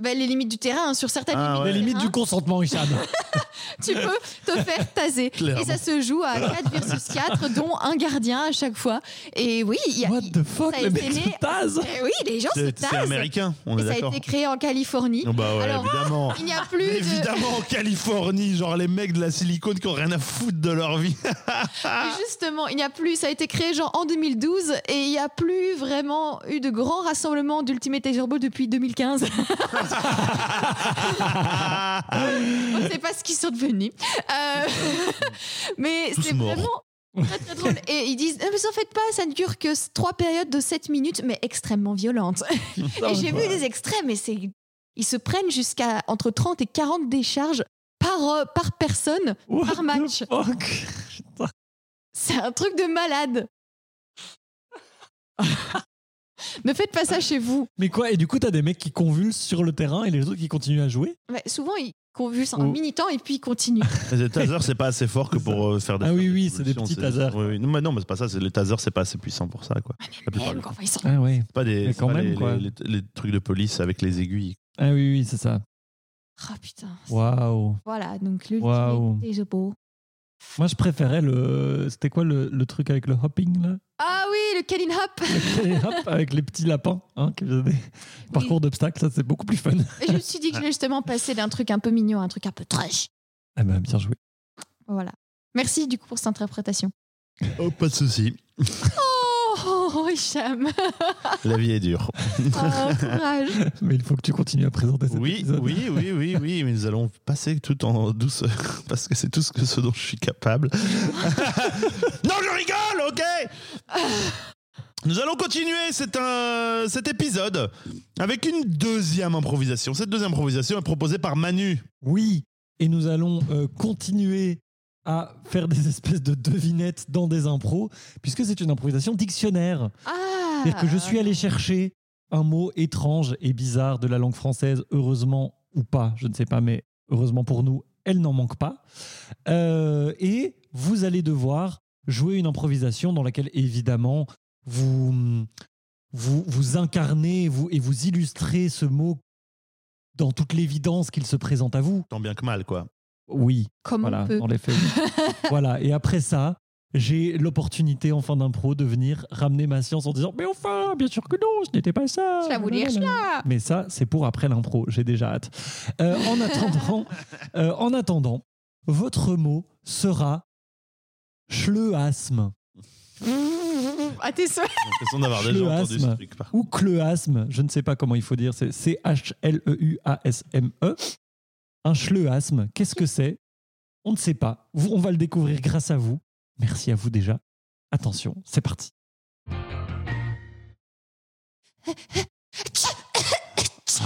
Ben, 0.00 0.18
les 0.18 0.26
limites 0.26 0.50
du 0.50 0.58
terrain, 0.58 0.92
sur 0.92 1.08
certaines 1.08 1.36
Ah, 1.38 1.52
limites, 1.54 1.62
ouais. 1.64 1.72
Les 1.72 1.78
limites 1.78 1.98
du 1.98 2.10
consentement, 2.10 2.62
Hicham. 2.62 2.88
tu 3.84 3.94
peux 3.94 4.18
te 4.52 4.58
faire 4.62 4.92
taser. 4.92 5.30
Clairement. 5.30 5.60
Et 5.62 5.64
ça 5.64 5.76
se 5.78 6.00
joue 6.00 6.22
à 6.22 6.34
4 6.40 6.70
versus 6.72 7.14
4, 7.14 7.48
dont 7.54 7.76
un 7.80 7.96
gardien 7.96 8.42
à 8.48 8.52
chaque 8.52 8.76
fois. 8.76 9.00
Et 9.34 9.62
oui, 9.64 9.76
il 9.88 9.98
y 10.00 10.04
a. 10.06 10.10
What 10.10 10.20
the 10.32 10.42
fuck 10.44 10.72
ça 10.74 10.80
a 10.80 10.82
Le 10.82 10.88
été 10.88 11.02
mec 11.02 11.14
né- 11.14 11.22
se 11.22 11.38
tase 11.40 11.80
Eh 11.82 12.02
oui, 12.02 12.10
les 12.26 12.40
gens 12.40 12.48
se 12.54 12.60
C'est 12.60 12.66
c'est 12.78 12.88
tasent. 12.90 13.02
américain, 13.04 13.54
on 13.66 13.76
ça 13.78 13.90
a 13.92 13.96
été 14.08 14.20
créé 14.20 14.46
en 14.46 14.56
Californie. 14.56 15.24
Oh, 15.26 15.32
Bah 15.32 15.56
ouais, 15.56 15.64
Alors, 15.64 15.84
évidemment. 15.86 16.32
Il 16.38 16.44
n'y 16.44 16.52
a 16.52 16.62
plus 16.70 16.78
de. 16.86 16.90
Évidemment 16.96 17.56
en 17.58 17.60
Californie, 17.62 18.56
genre 18.56 18.76
les 18.76 18.88
mecs 18.88 19.12
de 19.12 19.20
la 19.20 19.30
silicone 19.30 19.78
qui 19.78 19.86
ont 19.86 19.92
rien 19.92 20.10
à 20.12 20.18
foutre 20.18 20.58
de 20.60 20.70
leur 20.70 20.98
vie. 20.98 21.16
Justement, 22.20 22.68
il 22.68 22.76
n'y 22.76 22.82
a 22.82 22.90
plus. 22.90 23.16
Ça 23.16 23.26
a 23.28 23.30
été 23.30 23.46
créé 23.46 23.74
genre 23.74 23.90
en 23.94 24.04
2012 24.04 24.72
et 24.88 24.94
il 25.04 25.10
n'y 25.10 25.18
a 25.18 25.28
plus 25.28 25.74
vraiment 25.78 26.40
eu 26.48 26.60
de 26.60 26.70
grands 26.70 27.02
rassemblements 27.02 27.62
d'Ultimate 27.62 28.04
Ball 28.28 28.38
depuis 28.38 28.68
2015. 28.68 29.24
On 32.74 32.78
ne 32.80 32.88
sait 32.88 32.98
pas 32.98 33.12
ce 33.16 33.22
qu'ils 33.24 33.36
sont 33.36 33.50
devenus. 33.54 33.92
Euh, 34.30 34.66
mais 35.78 36.12
c'est 36.14 36.34
vraiment 36.34 36.82
très 37.22 37.38
très 37.38 37.54
drôle. 37.54 37.74
Et 37.88 38.04
ils 38.06 38.16
disent, 38.16 38.38
Ah, 38.42 38.46
mais 38.50 38.66
en 38.66 38.72
fait 38.72 38.92
pas, 38.92 39.00
ça 39.12 39.26
ne 39.26 39.32
dure 39.32 39.58
que 39.58 39.68
trois 39.92 40.12
périodes 40.12 40.50
de 40.50 40.60
7 40.60 40.88
minutes, 40.88 41.22
mais 41.24 41.38
extrêmement 41.42 41.94
violentes. 41.94 42.42
et 42.76 43.14
j'ai 43.14 43.32
vu 43.32 43.48
des 43.48 43.64
extraits, 43.64 44.02
mais 44.04 44.16
c'est. 44.16 44.36
Ils 44.96 45.04
se 45.04 45.16
prennent 45.16 45.50
jusqu'à 45.50 46.02
entre 46.06 46.30
30 46.30 46.60
et 46.60 46.66
40 46.66 47.08
décharges 47.08 47.64
par, 47.98 48.22
euh, 48.22 48.44
par 48.54 48.76
personne. 48.78 49.34
What 49.48 49.66
par 49.66 49.82
match. 49.82 50.22
C'est 52.16 52.36
un 52.36 52.52
truc 52.52 52.78
de 52.78 52.84
malade. 52.84 53.48
ne 56.64 56.72
faites 56.72 56.92
pas 56.92 57.04
ça 57.04 57.20
chez 57.20 57.40
vous. 57.40 57.66
Mais 57.76 57.88
quoi 57.88 58.12
Et 58.12 58.16
du 58.16 58.28
coup, 58.28 58.38
t'as 58.38 58.52
des 58.52 58.62
mecs 58.62 58.78
qui 58.78 58.92
convulsent 58.92 59.40
sur 59.40 59.64
le 59.64 59.72
terrain 59.72 60.04
et 60.04 60.10
les 60.10 60.28
autres 60.28 60.38
qui 60.38 60.46
continuent 60.48 60.82
à 60.82 60.88
jouer? 60.88 61.16
Ouais, 61.32 61.42
souvent, 61.46 61.74
ils 61.76 61.92
convulsent 62.14 62.54
un 62.58 62.64
Oh. 62.66 62.70
mini-temps 62.72 63.08
et 63.10 63.18
puis 63.18 63.34
ils 63.34 63.40
continuent. 63.40 63.82
Les 64.12 64.30
tasers, 64.30 64.62
c'est 64.62 64.74
pas 64.74 64.86
assez 64.86 65.06
fort 65.06 65.28
que 65.28 65.36
pour 65.38 65.66
euh, 65.74 65.80
faire 65.80 65.98
des. 65.98 66.06
Ah 66.06 66.14
oui, 66.14 66.30
oui, 66.30 66.48
c'est 66.48 66.62
des 66.62 66.72
petits 66.72 66.96
tasers. 66.96 67.34
Oui, 67.36 67.44
oui. 67.46 67.58
Non, 67.58 67.68
mais 67.68 67.80
non, 67.82 67.92
mais 67.92 68.00
c'est 68.00 68.06
pas 68.08 68.16
ça. 68.16 68.28
c'est- 68.28 68.38
Les 68.40 68.50
tasers, 68.50 68.80
c'est 68.80 68.90
pas 68.90 69.02
assez 69.02 69.18
puissant 69.18 69.48
pour 69.48 69.64
ça, 69.64 69.74
quoi. 69.84 69.94
La 70.00 70.06
plupart 70.32 70.46
Même 70.48 70.56
du 70.56 70.62
quand 70.62 70.70
temps. 70.70 70.76
ils 70.80 70.88
sont- 70.88 71.00
Ah 71.04 71.20
ouais. 71.20 71.42
C'est 71.46 71.52
pas 71.52 71.64
des. 71.64 71.86
Mais 71.88 71.92
c'est 71.92 72.00
quand 72.00 72.06
pas 72.06 72.14
même, 72.14 72.26
les, 72.28 72.34
quoi. 72.34 72.56
les- 72.56 72.72
les- 72.84 72.88
les 72.88 73.02
trucs 73.14 73.32
de 73.32 73.38
police 73.38 73.80
avec 73.80 74.00
les 74.00 74.20
aiguilles. 74.20 74.54
Ah 74.78 74.90
oui, 74.92 75.12
oui, 75.12 75.24
c'est 75.24 75.36
ça. 75.36 75.60
Ah 76.48 76.54
putain. 76.60 76.88
Waouh. 77.10 77.76
Voilà, 77.84 78.18
donc 78.18 78.48
le 78.50 78.58
Waouh. 78.60 79.20
Taser 79.20 79.44
Ball. 79.44 79.72
Moi, 80.58 80.66
je 80.66 80.74
préférais 80.74 81.20
le. 81.22 81.86
C'était 81.90 82.10
quoi 82.10 82.22
le, 82.24 82.48
le 82.52 82.66
truc 82.66 82.90
avec 82.90 83.06
le 83.06 83.16
hopping 83.22 83.62
là? 83.62 83.76
Ah 83.98 84.23
oui, 84.30 84.58
le 84.58 84.62
Kelly 84.62 84.86
Hop. 84.86 85.84
Hop, 85.86 85.94
Avec 86.08 86.32
les 86.32 86.42
petits 86.42 86.64
lapins 86.64 87.00
hein, 87.16 87.32
qui 87.36 87.44
faisaient 87.44 87.62
des 87.62 87.76
parcours 88.32 88.60
d'obstacles, 88.60 89.00
ça 89.00 89.08
c'est 89.14 89.22
beaucoup 89.22 89.46
plus 89.46 89.56
fun. 89.56 89.72
Et 90.00 90.06
je 90.08 90.12
me 90.12 90.18
suis 90.18 90.38
dit 90.38 90.50
que 90.50 90.56
je 90.56 90.60
vais 90.62 90.68
justement 90.68 91.02
passer 91.02 91.34
d'un 91.34 91.48
truc 91.48 91.70
un 91.70 91.78
peu 91.78 91.90
mignon 91.90 92.20
à 92.20 92.24
un 92.24 92.28
truc 92.28 92.46
un 92.46 92.52
peu 92.52 92.64
trash. 92.64 93.08
Ah 93.56 93.64
ben, 93.64 93.78
bien 93.80 93.98
joué. 93.98 94.14
Voilà. 94.86 95.12
Merci 95.54 95.86
du 95.86 95.98
coup 95.98 96.06
pour 96.08 96.18
cette 96.18 96.26
interprétation. 96.26 96.90
Oh, 97.58 97.70
pas 97.70 97.88
de 97.88 97.94
souci. 97.94 98.36
Oh, 99.66 99.90
oh 99.96 100.08
Hicham. 100.12 100.68
La 101.44 101.56
vie 101.56 101.70
est 101.72 101.80
dure. 101.80 102.10
Oh, 102.40 102.50
courage. 102.98 103.50
Mais 103.82 103.94
il 103.94 104.02
faut 104.02 104.16
que 104.16 104.20
tu 104.22 104.32
continues 104.32 104.66
à 104.66 104.70
présenter 104.70 105.06
cet 105.08 105.18
Oui, 105.18 105.36
épisode. 105.38 105.60
oui, 105.62 105.88
oui, 105.90 106.10
oui, 106.12 106.36
oui, 106.40 106.64
mais 106.64 106.72
nous 106.72 106.86
allons 106.86 107.10
passer 107.24 107.60
tout 107.60 107.84
en 107.84 108.10
douceur 108.12 108.82
parce 108.88 109.06
que 109.08 109.14
c'est 109.14 109.28
tout 109.30 109.42
ce, 109.42 109.52
que, 109.52 109.64
ce 109.64 109.80
dont 109.80 109.92
je 109.92 110.00
suis 110.06 110.16
capable. 110.18 110.68
non, 112.24 112.34
je 112.42 112.56
rigole, 112.56 113.08
ok 113.08 113.22
Nous 115.06 115.18
allons 115.20 115.36
continuer 115.36 115.92
cet, 115.92 116.16
un- 116.16 116.84
cet 116.88 117.08
épisode 117.08 117.70
avec 118.18 118.46
une 118.46 118.64
deuxième 118.64 119.34
improvisation. 119.34 119.92
Cette 119.92 120.08
deuxième 120.08 120.30
improvisation 120.32 120.78
est 120.78 120.82
proposée 120.82 121.18
par 121.18 121.36
Manu. 121.36 121.82
Oui, 122.02 122.44
et 122.78 122.88
nous 122.88 123.06
allons 123.06 123.40
euh, 123.50 123.68
continuer 123.68 124.60
à 125.04 125.34
faire 125.44 125.68
des 125.68 125.86
espèces 125.88 126.22
de 126.22 126.34
devinettes 126.34 127.04
dans 127.10 127.28
des 127.28 127.46
impros, 127.46 127.90
puisque 128.22 128.46
c'est 128.46 128.60
une 128.62 128.70
improvisation 128.70 129.14
dictionnaire. 129.14 129.90
Ah. 130.06 130.12
C'est-à-dire 130.62 130.80
que 130.80 130.88
je 130.88 130.96
suis 130.96 131.18
allé 131.18 131.34
chercher 131.34 131.92
un 132.30 132.42
mot 132.42 132.72
étrange 132.74 133.36
et 133.42 133.52
bizarre 133.52 133.98
de 133.98 134.06
la 134.06 134.16
langue 134.16 134.34
française, 134.34 134.82
heureusement 134.90 135.54
ou 135.74 135.84
pas, 135.84 136.14
je 136.16 136.26
ne 136.26 136.32
sais 136.32 136.46
pas, 136.46 136.62
mais 136.62 136.84
heureusement 137.10 137.44
pour 137.44 137.62
nous, 137.62 137.82
elle 138.04 138.20
n'en 138.22 138.32
manque 138.32 138.56
pas. 138.56 138.82
Euh, 139.48 140.14
et 140.18 140.56
vous 140.72 141.04
allez 141.04 141.20
devoir 141.20 141.82
jouer 142.06 142.36
une 142.36 142.46
improvisation 142.46 143.12
dans 143.12 143.22
laquelle, 143.22 143.50
évidemment, 143.52 144.26
vous, 144.66 145.46
vous, 146.12 146.44
vous 146.46 146.76
incarnez 146.76 147.48
vous, 147.48 147.68
et 147.70 147.78
vous 147.78 148.06
illustrez 148.06 148.68
ce 148.68 148.84
mot 148.86 149.18
dans 150.16 150.32
toute 150.32 150.52
l'évidence 150.52 151.10
qu'il 151.10 151.26
se 151.26 151.36
présente 151.36 151.74
à 151.74 151.80
vous. 151.80 152.04
Tant 152.08 152.20
bien 152.20 152.34
que 152.34 152.44
mal, 152.44 152.64
quoi. 152.64 152.86
Oui, 153.28 153.68
Comme 153.82 154.02
voilà, 154.02 154.24
on 154.24 154.26
peut. 154.26 154.38
dans 154.38 154.46
les 154.46 154.58
faits. 154.58 154.74
voilà, 155.48 155.80
et 155.80 155.92
après 155.92 156.20
ça, 156.20 156.56
j'ai 156.92 157.36
l'opportunité 157.38 158.12
en 158.12 158.20
fin 158.20 158.36
d'impro 158.36 158.74
de 158.74 158.84
venir 158.84 159.26
ramener 159.30 159.66
ma 159.66 159.82
science 159.82 160.06
en 160.06 160.12
disant 160.12 160.32
Mais 160.38 160.44
enfin, 160.46 160.94
bien 160.96 161.08
sûr 161.08 161.22
que 161.24 161.36
non, 161.36 161.64
ce 161.64 161.70
n'était 161.76 161.92
pas 161.92 162.06
ça. 162.06 162.42
Je 162.44 162.50
la 162.50 162.58
voulais 162.58 162.84
dire 162.86 163.00
Blablabla. 163.00 163.42
Mais 163.46 163.58
ça, 163.58 163.86
c'est 163.88 164.06
pour 164.06 164.26
après 164.26 164.48
l'impro, 164.48 164.84
j'ai 164.88 165.04
déjà 165.04 165.32
hâte. 165.32 165.50
Euh, 166.00 166.16
en, 166.26 166.40
attendant, 166.40 167.04
euh, 167.56 167.72
en 167.74 167.92
attendant, 167.92 168.42
votre 168.86 169.36
mot 169.36 169.66
sera 169.82 170.44
schleuasme 171.48 172.52
À 174.20 174.32
tes 174.32 174.46
souhaits. 174.48 174.68
J'ai 174.68 174.84
l'impression 174.90 175.18
d'avoir 175.20 175.42
déjà 175.42 175.64
entendu 175.64 175.98
ce 176.00 176.06
truc. 176.14 176.36
Par... 176.36 176.48
ou 176.54 176.64
cleuasme, 176.64 177.46
je 177.50 177.62
ne 177.62 177.68
sais 177.68 177.82
pas 177.82 177.96
comment 177.96 178.14
il 178.14 178.22
faut 178.22 178.36
dire, 178.36 178.54
c'est 178.54 178.72
C-H-L-E-U-A-S-M-E. 178.72 179.36
Un 181.84 181.94
schleuasme, 181.94 182.68
qu'est-ce 182.74 182.94
que 182.94 183.06
c'est? 183.06 183.38
On 184.04 184.12
ne 184.12 184.16
sait 184.16 184.34
pas. 184.34 184.68
Vous- 184.74 184.90
On 184.92 184.98
va 185.00 185.10
le 185.10 185.16
découvrir 185.16 185.60
grâce 185.60 185.90
à 185.90 185.96
vous. 185.96 186.18
Merci 186.58 186.90
à 186.90 186.94
vous 186.94 187.10
déjà. 187.10 187.38
Attention, 187.90 188.34
c'est 188.44 188.60
parti. 188.60 188.90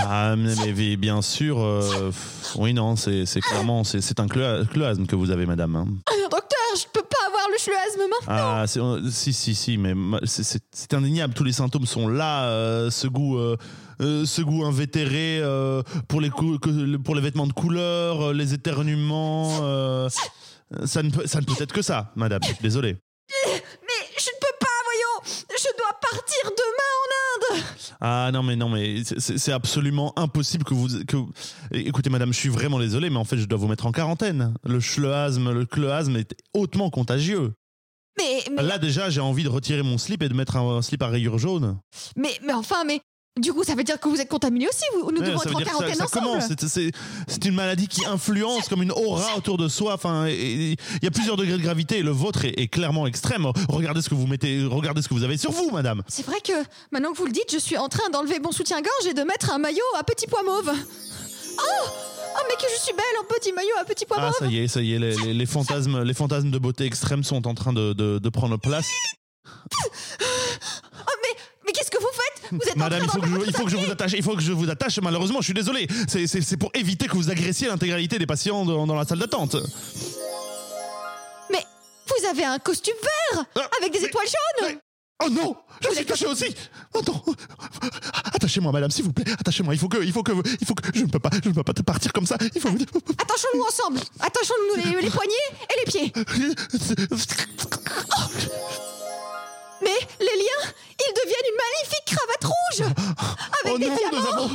Ah, 0.00 0.34
mais, 0.36 0.54
mais- 0.56 0.72
mais 0.72 0.96
bien 0.96 1.22
sûr. 1.22 1.58
euh, 1.60 2.08
pff, 2.08 2.56
oui, 2.58 2.72
non, 2.74 2.96
c'est 2.96 3.26
c'est 3.26 3.40
clairement. 3.40 3.84
C'est 3.84 4.00
c'est 4.00 4.20
un 4.20 4.26
clea- 4.26 4.66
cloasme 4.66 5.06
que 5.06 5.16
vous 5.16 5.30
avez, 5.30 5.46
madame. 5.46 5.76
hein. 5.76 5.86
Docteur, 6.30 6.57
je 6.76 6.84
peux 6.92 7.02
pas 7.02 7.26
avoir 7.26 7.48
le 7.50 7.58
schluasme 7.58 8.00
maintenant. 8.00 8.62
Ah, 8.62 8.64
si, 9.10 9.32
si, 9.32 9.54
si, 9.54 9.76
mais 9.78 9.94
ma- 9.94 10.20
c'est- 10.24 10.92
indéniable. 10.94 11.34
Tous 11.34 11.44
les 11.44 11.52
symptômes 11.52 11.86
sont 11.86 12.08
là. 12.08 12.44
euh, 12.46 12.90
ce 12.90 13.06
goût, 13.06 13.38
euh, 13.38 13.56
euh, 14.00 14.24
ce 14.26 14.42
goût 14.42 14.64
invétéré 14.64 15.40
pour 16.08 16.20
les 16.20 16.30
pour 16.30 17.14
les 17.14 17.20
vêtements 17.20 17.46
de 17.46 17.52
couleur, 17.52 18.32
les 18.32 18.54
éternuements. 18.54 20.08
ça 20.84 21.02
ne 21.02 21.10
peut, 21.10 21.26
ça 21.26 21.40
ne 21.40 21.46
peut 21.46 21.54
être 21.62 21.72
que 21.72 21.82
ça, 21.82 22.12
madame. 22.16 22.40
Désolé. 22.60 22.96
Mais 23.46 24.06
je 24.18 24.28
ne 24.30 24.38
peux 24.40 24.56
pas, 24.60 24.66
voyons. 24.84 25.44
Je 25.50 25.76
dois 25.76 25.98
partir 26.00 26.44
demain 26.44 26.92
en 26.98 27.56
Inde. 27.56 27.64
Ah 28.00 28.30
non, 28.32 28.42
mais 28.42 28.54
non, 28.56 28.68
mais 28.68 29.02
c'est- 29.04 29.52
absolument 29.52 30.12
impossible 30.18 30.64
que 30.64 30.74
vous, 30.74 31.04
que. 31.04 31.16
Écoutez, 31.72 32.10
madame, 32.10 32.32
je 32.32 32.38
suis 32.38 32.48
vraiment 32.48 32.78
désolé, 32.78 33.10
mais 33.10 33.16
en 33.16 33.24
fait, 33.24 33.36
je 33.38 33.46
dois 33.46 33.58
vous 33.58 33.66
mettre 33.68 33.86
en 33.86 33.92
quarantaine. 33.92 34.54
Le 34.64 34.78
schleuasme, 34.80 35.50
le 35.52 35.66
cloasme 35.66 36.16
est 36.16 36.34
hautement 36.54 36.90
contagieux. 36.90 37.52
Mais, 38.16 38.44
mais, 38.54 38.62
Là, 38.62 38.78
déjà, 38.78 39.10
j'ai 39.10 39.20
envie 39.20 39.44
de 39.44 39.48
retirer 39.48 39.82
mon 39.82 39.96
slip 39.98 40.22
et 40.22 40.28
de 40.28 40.34
mettre 40.34 40.56
un 40.56 40.82
slip 40.82 41.02
à 41.02 41.08
rayures 41.08 41.38
jaunes. 41.38 41.78
mais, 42.16 42.38
mais 42.44 42.52
enfin, 42.52 42.84
mais. 42.84 43.00
Du 43.38 43.52
coup, 43.52 43.64
ça 43.64 43.74
veut 43.74 43.84
dire 43.84 43.98
que 44.00 44.08
vous 44.08 44.20
êtes 44.20 44.28
contaminé 44.28 44.66
aussi. 44.68 44.84
Vous, 44.94 45.10
nous 45.12 45.20
Ouais, 45.20 45.26
devons 45.26 45.42
être 45.42 45.54
en 45.54 45.58
que 45.58 45.64
ça, 45.64 45.70
quarantaine 45.70 45.94
ça 45.94 46.04
ensemble. 46.04 46.26
commence. 46.26 46.48
C'est- 46.68 47.46
une 47.48 47.54
maladie 47.54 47.88
qui 47.88 48.04
influence 48.04 48.68
comme 48.68 48.82
une 48.82 48.92
aura 48.92 49.36
autour 49.36 49.56
de 49.56 49.68
soi. 49.68 49.94
Enfin, 49.94 50.26
il 50.28 50.76
y 51.02 51.06
a 51.06 51.10
plusieurs 51.10 51.36
degrés 51.36 51.56
de 51.56 51.62
gravité 51.62 51.98
et 51.98 52.02
le 52.02 52.10
vôtre 52.10 52.44
est, 52.44 52.58
est 52.60 52.68
clairement 52.68 53.06
extrême. 53.06 53.46
Regardez 53.68 54.02
ce 54.02 54.08
que 54.10 54.14
vous 54.14 54.26
mettez, 54.26 54.64
regardez 54.64 55.00
ce 55.02 55.08
que 55.08 55.14
vous 55.14 55.24
avez 55.24 55.36
sur 55.38 55.50
vous, 55.52 55.70
madame. 55.70 56.02
C'est 56.08 56.26
vrai 56.26 56.40
que 56.44 56.52
maintenant 56.92 57.12
que 57.12 57.18
vous 57.18 57.26
le 57.26 57.32
dites, 57.32 57.50
je 57.52 57.58
suis 57.58 57.76
en 57.78 57.88
train 57.88 58.08
d'enlever 58.10 58.38
mon 58.40 58.52
soutien-gorge 58.52 59.06
et 59.08 59.14
de 59.14 59.22
mettre 59.22 59.50
un 59.52 59.58
maillot 59.58 59.78
à 59.98 60.04
petits 60.04 60.26
pois 60.26 60.42
mauves. 60.42 60.72
Oh 61.58 61.62
Oh, 62.40 62.42
mais 62.48 62.54
que 62.56 62.70
je 62.72 62.80
suis 62.82 62.92
belle 62.92 63.04
en 63.20 63.24
petit 63.24 63.52
maillot, 63.52 63.70
un 63.80 63.84
petit 63.84 64.04
poids 64.06 64.18
Ah, 64.20 64.30
ça 64.38 64.46
y 64.46 64.58
est, 64.58 64.68
ça 64.68 64.80
y 64.80 64.92
est, 64.94 64.98
les, 65.00 65.16
les- 65.16 65.34
les 65.34 65.46
fantasmes, 65.46 66.02
les 66.04 66.14
fantasmes 66.14 66.50
de 66.50 66.58
beauté 66.58 66.84
extrême 66.84 67.24
sont 67.24 67.48
en 67.48 67.54
train 67.54 67.72
de, 67.72 67.94
de- 67.94 68.18
de 68.18 68.28
prendre 68.28 68.56
place. 68.58 68.86
Vous 72.50 72.58
êtes 72.58 72.76
Madame, 72.76 73.02
il 73.04 73.08
faut, 73.10 73.20
que 73.20 73.26
je, 73.26 73.30
d'enlever 73.32 73.46
il 73.48 73.54
faut 73.56 73.64
que 73.64 73.70
je 73.70 73.76
vous 73.76 73.90
attache, 73.90 74.12
il 74.14 74.22
faut 74.22 74.34
que 74.36 74.42
je 74.42 74.52
vous 74.52 74.70
attache. 74.70 74.98
Malheureusement, 75.00 75.40
je 75.40 75.44
suis 75.46 75.54
désolé. 75.54 75.86
C'est- 76.08 76.26
C'est 76.26 76.40
c'est 76.40 76.56
pour 76.56 76.70
éviter 76.74 77.06
que 77.06 77.14
vous 77.14 77.30
agressiez 77.30 77.68
l'intégralité 77.68 78.18
des 78.18 78.26
patients 78.26 78.64
dans, 78.64 78.86
dans 78.86 78.94
la 78.94 79.04
salle 79.04 79.18
d'attente. 79.18 79.56
Mais 81.50 81.62
vous 82.06 82.26
avez 82.26 82.44
un 82.44 82.58
costume 82.58 82.94
vert 83.34 83.44
Ah, 83.56 83.68
avec 83.80 83.92
des 83.92 84.00
mais- 84.00 84.06
étoiles 84.06 84.26
jaunes 84.26 84.68
mais- 84.70 84.78
Oh 85.24 85.28
non 85.30 85.56
Je 85.82 85.88
suis 85.96 86.06
touché 86.06 86.26
aussi 86.26 86.54
Oh 86.94 87.00
non 87.04 87.20
Attachez-moi, 88.34 88.70
madame, 88.70 88.90
s'il 88.92 89.04
vous 89.04 89.12
plaît. 89.12 89.24
Attachez-moi. 89.32 89.74
Il 89.74 89.80
faut 89.80 89.88
que, 89.88 90.00
il 90.04 90.12
faut 90.12 90.22
que, 90.22 90.30
il 90.60 90.64
faut 90.66 90.74
que. 90.74 90.90
Je 90.94 91.00
ne 91.02 91.08
peux 91.08 91.18
pas, 91.18 91.30
je 91.42 91.48
ne 91.48 91.54
peux 91.54 91.64
pas 91.64 91.72
partir 91.84 92.12
comme 92.12 92.24
ça. 92.26 92.36
Il 92.54 92.60
faut. 92.60 92.68
Attachons-nous 92.68 93.62
ensemble 93.64 93.98
Attachons-nous 94.20 94.76
les, 94.94 95.02
les 95.02 95.10
poignets 95.18 95.34
et 95.70 95.74
les 95.84 95.90
pieds 95.90 96.12
Mais 99.82 99.98
les 100.20 100.26
liens, 100.26 100.72
ils 101.00 101.14
deviennent 101.14 101.48
une 101.50 101.56
magnifique 101.56 102.04
cravate 102.06 102.44
rouge 102.44 102.82
Avec 103.64 103.74
oh 103.74 103.78
des 103.78 103.88
non, 103.88 103.96
diamants 103.96 104.12
nous 104.12 104.26
avons. 104.26 104.50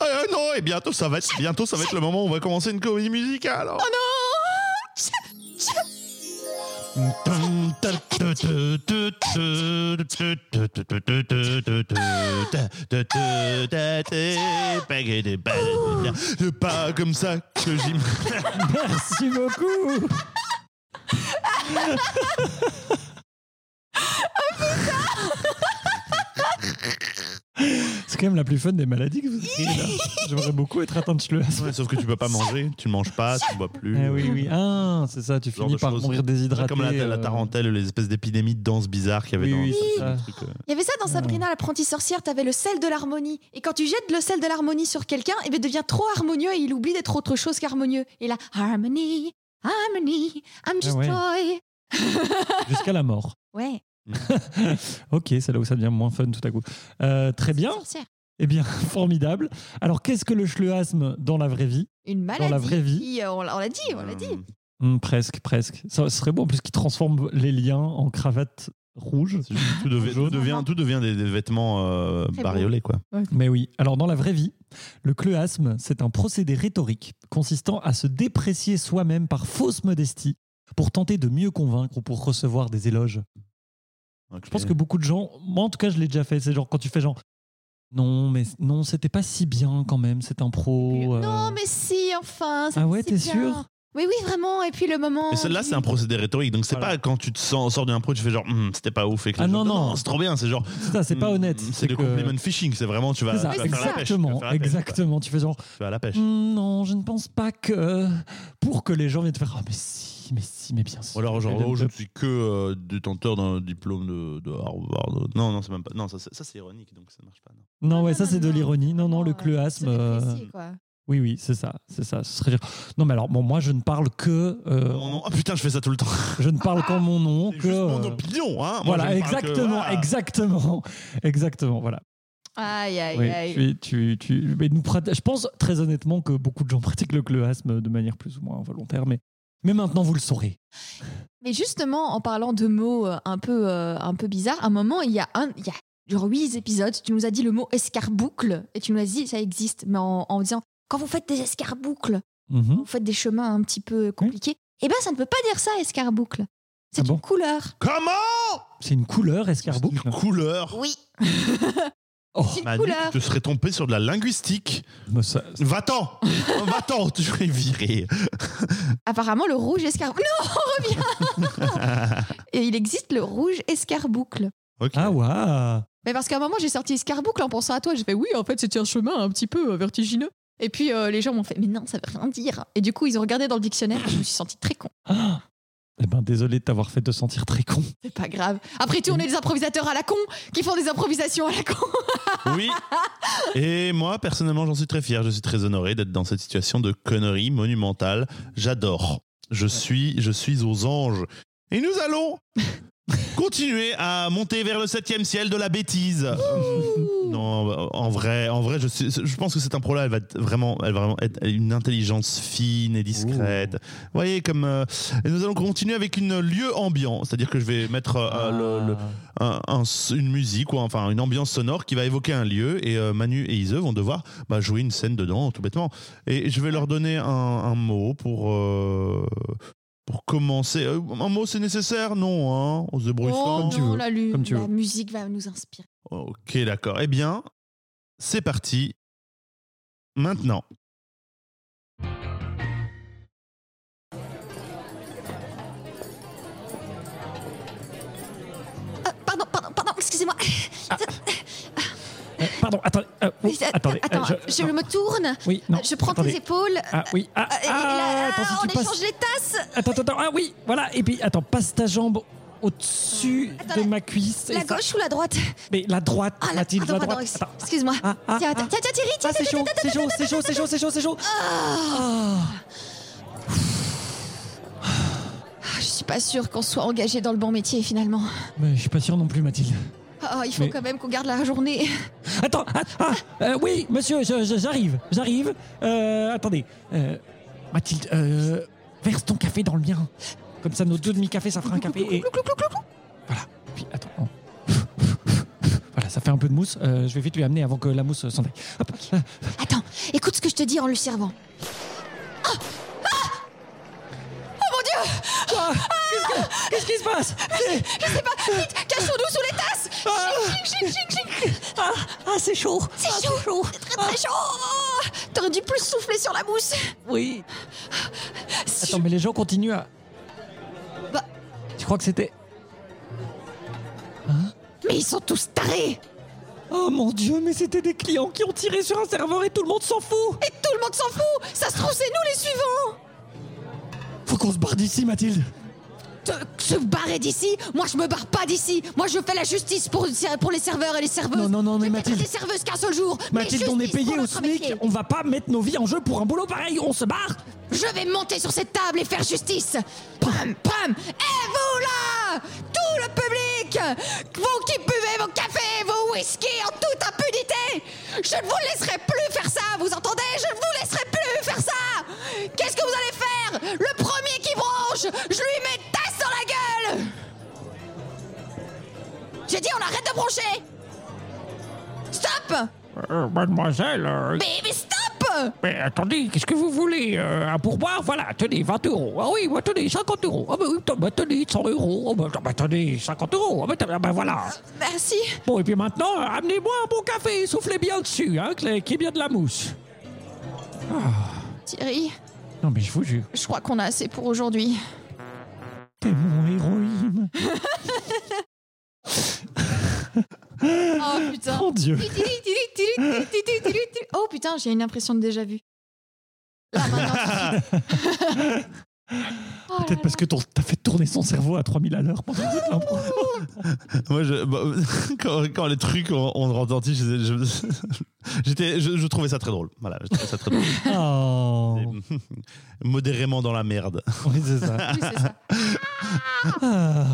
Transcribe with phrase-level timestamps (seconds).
[0.00, 2.30] Ah, non, et bientôt ça va être, bientôt ça va être le moment où on
[2.30, 3.68] va commencer une comédie musicale.
[3.70, 3.84] Oh non
[4.94, 5.12] C'est
[16.58, 17.94] pas comme ça que j'y.
[18.72, 20.08] Merci beaucoup.
[28.06, 29.84] C'est quand même la plus fun des maladies que vous avez là.
[30.28, 31.36] J'aimerais beaucoup être atteint de.
[31.64, 33.98] Ouais, sauf que tu peux pas manger, tu ne manges pas, tu ne bois plus.
[33.98, 34.48] Eh oui, oui.
[34.50, 36.68] Ah, c'est ça, tu finis par mourir déshydraté.
[36.68, 37.16] Comme la, la euh.
[37.18, 40.46] tarentelle, les espèces d'épidémies de danse bizarres qu'il y avait Oui, dans oui, truc, euh.
[40.66, 43.40] Il y avait ça dans Sabrina l'apprentie sorcière, t'avais le sel de l'harmonie.
[43.52, 46.04] Et quand tu jettes le sel de l'harmonie sur quelqu'un, eh ben, il devient trop
[46.16, 48.04] harmonieux et il oublie d'être autre chose qu'harmonieux.
[48.20, 49.32] Et là, harmony,
[49.64, 51.06] harmony, I'm just Ah ouais.
[51.06, 51.60] joy.
[52.68, 53.34] Jusqu'à la mort.
[53.54, 53.80] Ouais.
[55.12, 56.60] Ok, c'est là où ça devient moins fun tout à coup.
[57.02, 57.72] Euh, très bien.
[57.72, 58.04] Sorcière.
[58.38, 58.62] Eh bien,
[58.92, 59.48] formidable.
[59.80, 61.88] Alors, qu'est-ce que le schleuasme dans la vraie vie?
[62.06, 62.50] Une maladie.
[62.50, 62.98] la vraie vie.
[63.00, 64.26] qui, euh, on l'a dit, on l'a dit.
[64.26, 64.44] Hum,
[64.80, 65.82] Hmm, Presque, presque.
[65.88, 69.38] Ça serait bon, en plus, qu'il transforme les liens en cravates rouges.
[69.42, 72.42] c'est juste- Tout, devient- tout devient, tout devient des, des vêtements euh, beau.
[72.44, 73.00] bariolés, quoi.
[73.32, 73.70] Mais oui.
[73.78, 74.52] Alors, dans la vraie vie,
[75.02, 80.36] le chleuasme, c'est un procédé rhétorique consistant à se déprécier soi-même par fausse modestie
[80.76, 83.20] pour tenter de mieux convaincre ou pour recevoir des éloges.
[84.44, 86.38] Je pense que beaucoup de gens, moi en tout cas, je l'ai déjà fait.
[86.40, 87.18] C'est genre quand tu fais genre.
[87.94, 91.14] Non, mais non, c'était pas si bien quand même, c'est un pro.
[91.16, 91.20] euh.
[91.20, 92.68] Non, mais si, enfin.
[92.76, 93.64] Ah ouais, t'es sûr?
[93.94, 94.62] Oui, oui, vraiment.
[94.62, 95.30] Et puis le moment.
[95.30, 96.52] Mais celle-là, c'est un procédé rhétorique.
[96.52, 96.92] Donc, c'est Voilà.
[96.92, 99.26] pas quand tu te sens, sors d'un pro, tu fais genre, Hum, c'était pas ouf.
[99.26, 99.96] Et que Ah les non, gens- non.
[99.96, 100.36] c'est trop bien.
[100.36, 101.58] C'est genre, C'est ça, c'est pas hum, honnête.
[101.72, 102.74] C'est le que- compliment phishing.
[102.74, 104.10] C'est vraiment, tu vas, ça, tu vas faire la pêche.
[104.10, 105.20] exactement, exactement.
[105.20, 106.16] Tu fais genre, Tu vas à la pêche.
[106.16, 108.06] Hmm, non, je ne pense pas que.
[108.60, 111.16] Pour que les gens viennent te faire, ah, mais si, mais si, mais bien sûr.
[111.16, 115.28] Ou alors, genre, oh, je ne suis que euh, détenteur d'un diplôme de, de Harvard.
[115.34, 115.94] Non, non, c'est même pas.
[115.94, 117.52] Non, ça, c'est- ça, c'est ironique, donc ça ne marche pas.
[117.82, 117.88] non.
[117.88, 118.94] Non, ouais, Non, ça c'est de l'ironie.
[118.94, 119.86] Non, non, le chleuasme.
[119.86, 120.72] se euh, quoi.
[121.08, 122.22] Oui, oui, c'est ça, c'est ça.
[122.22, 122.58] Ce serait...
[122.98, 124.60] Non, mais alors, bon, moi, je ne parle que.
[124.66, 126.04] euh, Mon nom- Ah putain, je fais ça tout le temps.
[126.38, 127.68] Je ne parle qu'en mon nom, C'est que.
[127.68, 128.82] juste mon euh, opinion, hein.
[128.84, 129.92] Moi, Voilà, que- exactement, voilà.
[129.94, 130.82] exactement,
[131.22, 132.00] exactement, voilà.
[132.56, 133.54] Aïe, aïe, Oui, aïe.
[133.54, 137.12] tu, tu, tu- mais nous prat- je pense très honnêtement que beaucoup de gens pratiquent
[137.12, 139.20] le chleuasme de manière plus ou moins volontaire, mais,
[139.64, 140.58] mais maintenant vous le saurez.
[141.42, 144.70] Mais justement, en parlant de mots euh, un peu, euh, un peu bizarres, à un
[144.70, 145.74] moment, il y a un, il y a
[146.08, 149.26] genre huit épisodes, tu nous as dit le mot escarboucle et tu nous as dit
[149.28, 152.76] ça existe, mais en, en disant quand vous faites des escarboucles, Mhm.
[152.78, 154.54] vous faites des chemins un petit peu compliqués.
[154.80, 156.46] Eh ben, ça ne peut pas dire ça, escarboucle.
[156.94, 157.14] C'est Ah bon?
[157.16, 157.76] une couleur.
[157.78, 158.62] Comment?
[158.80, 160.00] C'est une couleur C'est escarboucle.
[160.06, 160.74] une couleur.
[160.78, 160.94] Oui,
[162.40, 163.10] Oh, c'est une Manu, couleur.
[163.10, 164.84] tu te serais trompé sur de la linguistique.
[165.10, 166.20] mais ça- Va-t'en
[166.66, 168.06] Va-t'en Tu serais viré.
[169.06, 170.22] Apparemment, le rouge escarboucle.
[170.40, 172.22] Non, on revient.
[172.52, 174.50] et il existe le rouge escarboucle.
[174.80, 174.92] Ok.
[174.94, 175.82] Ah ouais.
[176.06, 177.94] Mais parce qu'à un moment, j'ai sorti escarboucle en pensant à toi.
[177.94, 180.30] J'ai fait oui, en fait, c'était un chemin un petit peu euh, vertigineux.
[180.60, 182.64] Et puis euh, les gens m'ont fait mais non, ça veut rien dire.
[182.74, 184.74] Et du coup, ils ont regardé dans le dictionnaire et je me suis sentie très
[184.74, 184.88] con.
[185.08, 185.40] Ah.
[186.00, 187.82] Eh ben, désolé de t'avoir fait te sentir très con.
[188.04, 188.58] C'est pas grave.
[188.78, 190.16] Après tout, on est des improvisateurs à la con
[190.54, 191.86] qui font des improvisations à la con?
[192.56, 192.70] Oui.
[193.54, 195.22] Et moi, personnellement, j'en suis très fier.
[195.22, 198.26] Je suis très honoré d'être dans cette situation de connerie monumentale.
[198.56, 199.20] J'adore.
[199.50, 201.24] Je suis, je suis aux anges.
[201.70, 202.38] Et nous allons
[203.36, 206.28] continuer à monter vers le septième ciel de la bêtise.
[207.30, 210.38] Non, en vrai, en vrai, je, suis- je pense que cette impro-là, elle va être
[210.38, 213.72] vraiment, elle va vraiment être une intelligence fine et discrète.
[213.72, 214.84] Vous voyez, comme euh,
[215.24, 218.86] et nous allons continuer avec une lieu ambiant, c'est-à-dire que je vais mettre euh, le-
[218.88, 218.96] le,
[219.40, 219.82] un- un-
[220.14, 222.86] une musique ou enfin une ambiance sonore qui va évoquer un lieu.
[222.86, 225.90] Et euh, Manu et Ise vont devoir bah, jouer une scène dedans tout bêtement.
[226.26, 229.26] Et je vais leur donner un, un mot pour euh,
[230.08, 232.16] pour commencer Euh, un mot c'est nécessaire?
[232.16, 234.60] Non hein on se débrouille Oh Comme tu non, veux, la, lu- comme tu la
[234.60, 234.66] veux.
[234.68, 235.86] musique va nous inspirer.
[236.10, 236.98] ok d'accord.
[237.00, 237.42] Eh bien
[238.18, 238.94] c'est parti.
[240.16, 240.64] Maintenant
[252.70, 252.80] pardon, excusez-moi.
[252.80, 253.06] Euh, pardon, attendez.
[253.22, 254.00] euh, oui, attendez.
[254.02, 255.36] Attends, euh, je, me tourne.
[255.46, 255.78] Oui, non.
[255.82, 256.32] je prends attendez.
[256.32, 256.78] tes épaules.
[256.92, 257.28] Ah oui.
[257.34, 258.82] Ah, Euh, et, et ah, là, on passes.
[258.82, 259.56] échange les tasses.
[259.74, 260.16] Attends, attends, attends.
[260.18, 260.94] Ah oui, voilà.
[260.94, 262.20] Et puis, attends, passe ta jambe
[262.60, 264.48] au-dessus de ma cuisse.
[264.52, 265.36] La gauche ou la droite?
[265.70, 267.26] Mais la droite, Ah, Mathilde, la droite.
[267.36, 267.46] Attends.
[267.60, 267.94] Excuse-moi.
[268.02, 270.78] Ah, tiens, tiens, Thierry, tiens, Ah, c'est chaud, c'est chaud, c'est chaud, c'est chaud, c'est
[270.78, 271.16] chaud, c'est chaud.
[275.78, 278.22] Je suis pas sûre qu'on soit engagé dans le bon métier finalement.
[278.58, 279.74] Mais je suis pas sûr non plus, Mathilde.
[280.22, 281.88] Ah, il faut Mais- quand même qu'on garde la journée.
[282.42, 283.10] Attends, ah, ah,
[283.42, 285.54] euh, oui, monsieur, je- je- j'arrive, j'arrive.
[285.82, 287.16] Euh, attendez, euh,
[287.72, 288.64] Mathilde, euh,
[289.04, 290.08] verse ton café dans le mien.
[290.62, 292.00] Comme ça, nos deux demi-cafés, ça fera un café.
[292.16, 292.22] Et
[293.26, 293.42] voilà.
[293.74, 294.08] Puis attends.
[294.20, 294.26] oh.
[295.94, 296.78] Voilà, ça fait un peu de mousse.
[296.80, 298.52] Euh, je vais vite lui amener avant que la mousse s'en aille.
[298.78, 298.90] Hop.
[299.14, 299.18] euh,
[299.60, 301.32] Attends, écoute ce que je te dis en le servant.
[302.44, 302.50] Ah
[303.04, 303.30] Ah
[304.60, 305.10] Oh mon dieu
[306.10, 307.34] Qu'est-ce que- qu'est-ce qui se passe?
[307.40, 310.30] Je sais pas, vite, cachons-nous sous les tasses Ah.
[310.64, 311.52] Ching, ching.
[311.78, 311.92] ah,
[312.26, 312.80] ah, c'est chaud.
[312.96, 316.72] C'est Ah, chaud, très très chaud Oh, T'aurais dû plus souffler sur la mousse
[317.08, 317.42] Oui.
[318.66, 319.86] Si Attends, mais les gens continuent à.
[321.12, 321.24] Bah.
[321.76, 322.32] Tu crois que c'était.
[324.86, 326.00] Mais ils sont tous tarés
[326.70, 329.62] Oh mon dieu, mais c'était des clients qui ont tiré sur un serveur et tout
[329.62, 332.30] le monde s'en fout Et tout le monde s'en fout Ça se trouve, c'est nous
[332.30, 332.98] les suivants
[334.26, 335.42] Faut qu'on se barre d'ici, Mathilde
[336.32, 337.56] Te- Se barrer d'ici.
[337.74, 338.82] Moi, je me barre pas d'ici.
[338.96, 340.06] Moi, je fais la justice pour,
[340.40, 341.38] pour les serveurs et les serveuses.
[341.38, 343.16] Non, non, non, mais Mathilde- des serveuses qu'un seul jour.
[343.32, 346.00] Mais Mathilde, on est payé au SMIC, on va pas mettre nos vies en jeu
[346.00, 347.36] pour un boulot pareil, on se barre.
[347.70, 349.76] Je vais monter sur cette table et faire justice.
[350.20, 352.40] Pam, pam Et vous là
[352.72, 353.78] Tout le public
[354.36, 357.84] Vous qui buvez vos cafés, vos whisky en toute impunité
[358.22, 359.97] Je ne vous laisserai plus faire ça, vous entendez
[372.10, 372.68] Stop
[373.32, 374.98] Mademoiselle, euh, mais, mais stop
[375.62, 378.02] mais attendez, qu'est-ce que vous voulez euh, Un pourboire?
[378.02, 379.14] Voilà, tenez, 20 euros.
[379.20, 380.46] Ah oui, bah, tenez, 50 euros.
[380.50, 382.08] Ah bah oui, bah, tenez, 100 euros.
[382.10, 383.64] Ah bah, bah, tenez, 50 euros.
[383.64, 384.44] Ah bah, ah bah, voilà.
[384.80, 388.68] Merci Bon, et puis maintenant, euh, amenez-moi un bon café, soufflez bien dessus, hein, qu'il
[388.68, 389.74] y ait bien de la mousse.
[391.64, 392.10] Thierry,
[392.62, 394.78] Non, mais je vous jure, je crois qu'on a assez pour aujourd'hui.
[396.00, 397.28] t'es mon héroïne.
[400.62, 401.56] Oh putain.
[401.58, 401.96] Mon Dieu.
[404.14, 405.60] Oh putain, j'ai une impression de déjà vu.
[406.72, 408.62] Là maintenant.
[409.70, 412.40] Oh Peut-être parce que t'as fait tourner son cerveau à 3000 à l'heure pendant.
[414.10, 414.58] Moi, je, bah,
[415.18, 417.66] quand, quand les trucs ont, ont retenti, je- je-
[418.44, 419.70] j'étais, je, je trouvais ça très drôle.
[419.80, 420.62] Voilà, je trouvais ça très drôle.
[420.94, 421.78] Oh.
[422.84, 424.02] Modérément dans la merde.
[424.26, 424.76] Oui, c'est ça.
[424.76, 424.92] là.
[424.94, 425.34] Oui, c'est ça.
[426.60, 427.06] Ah.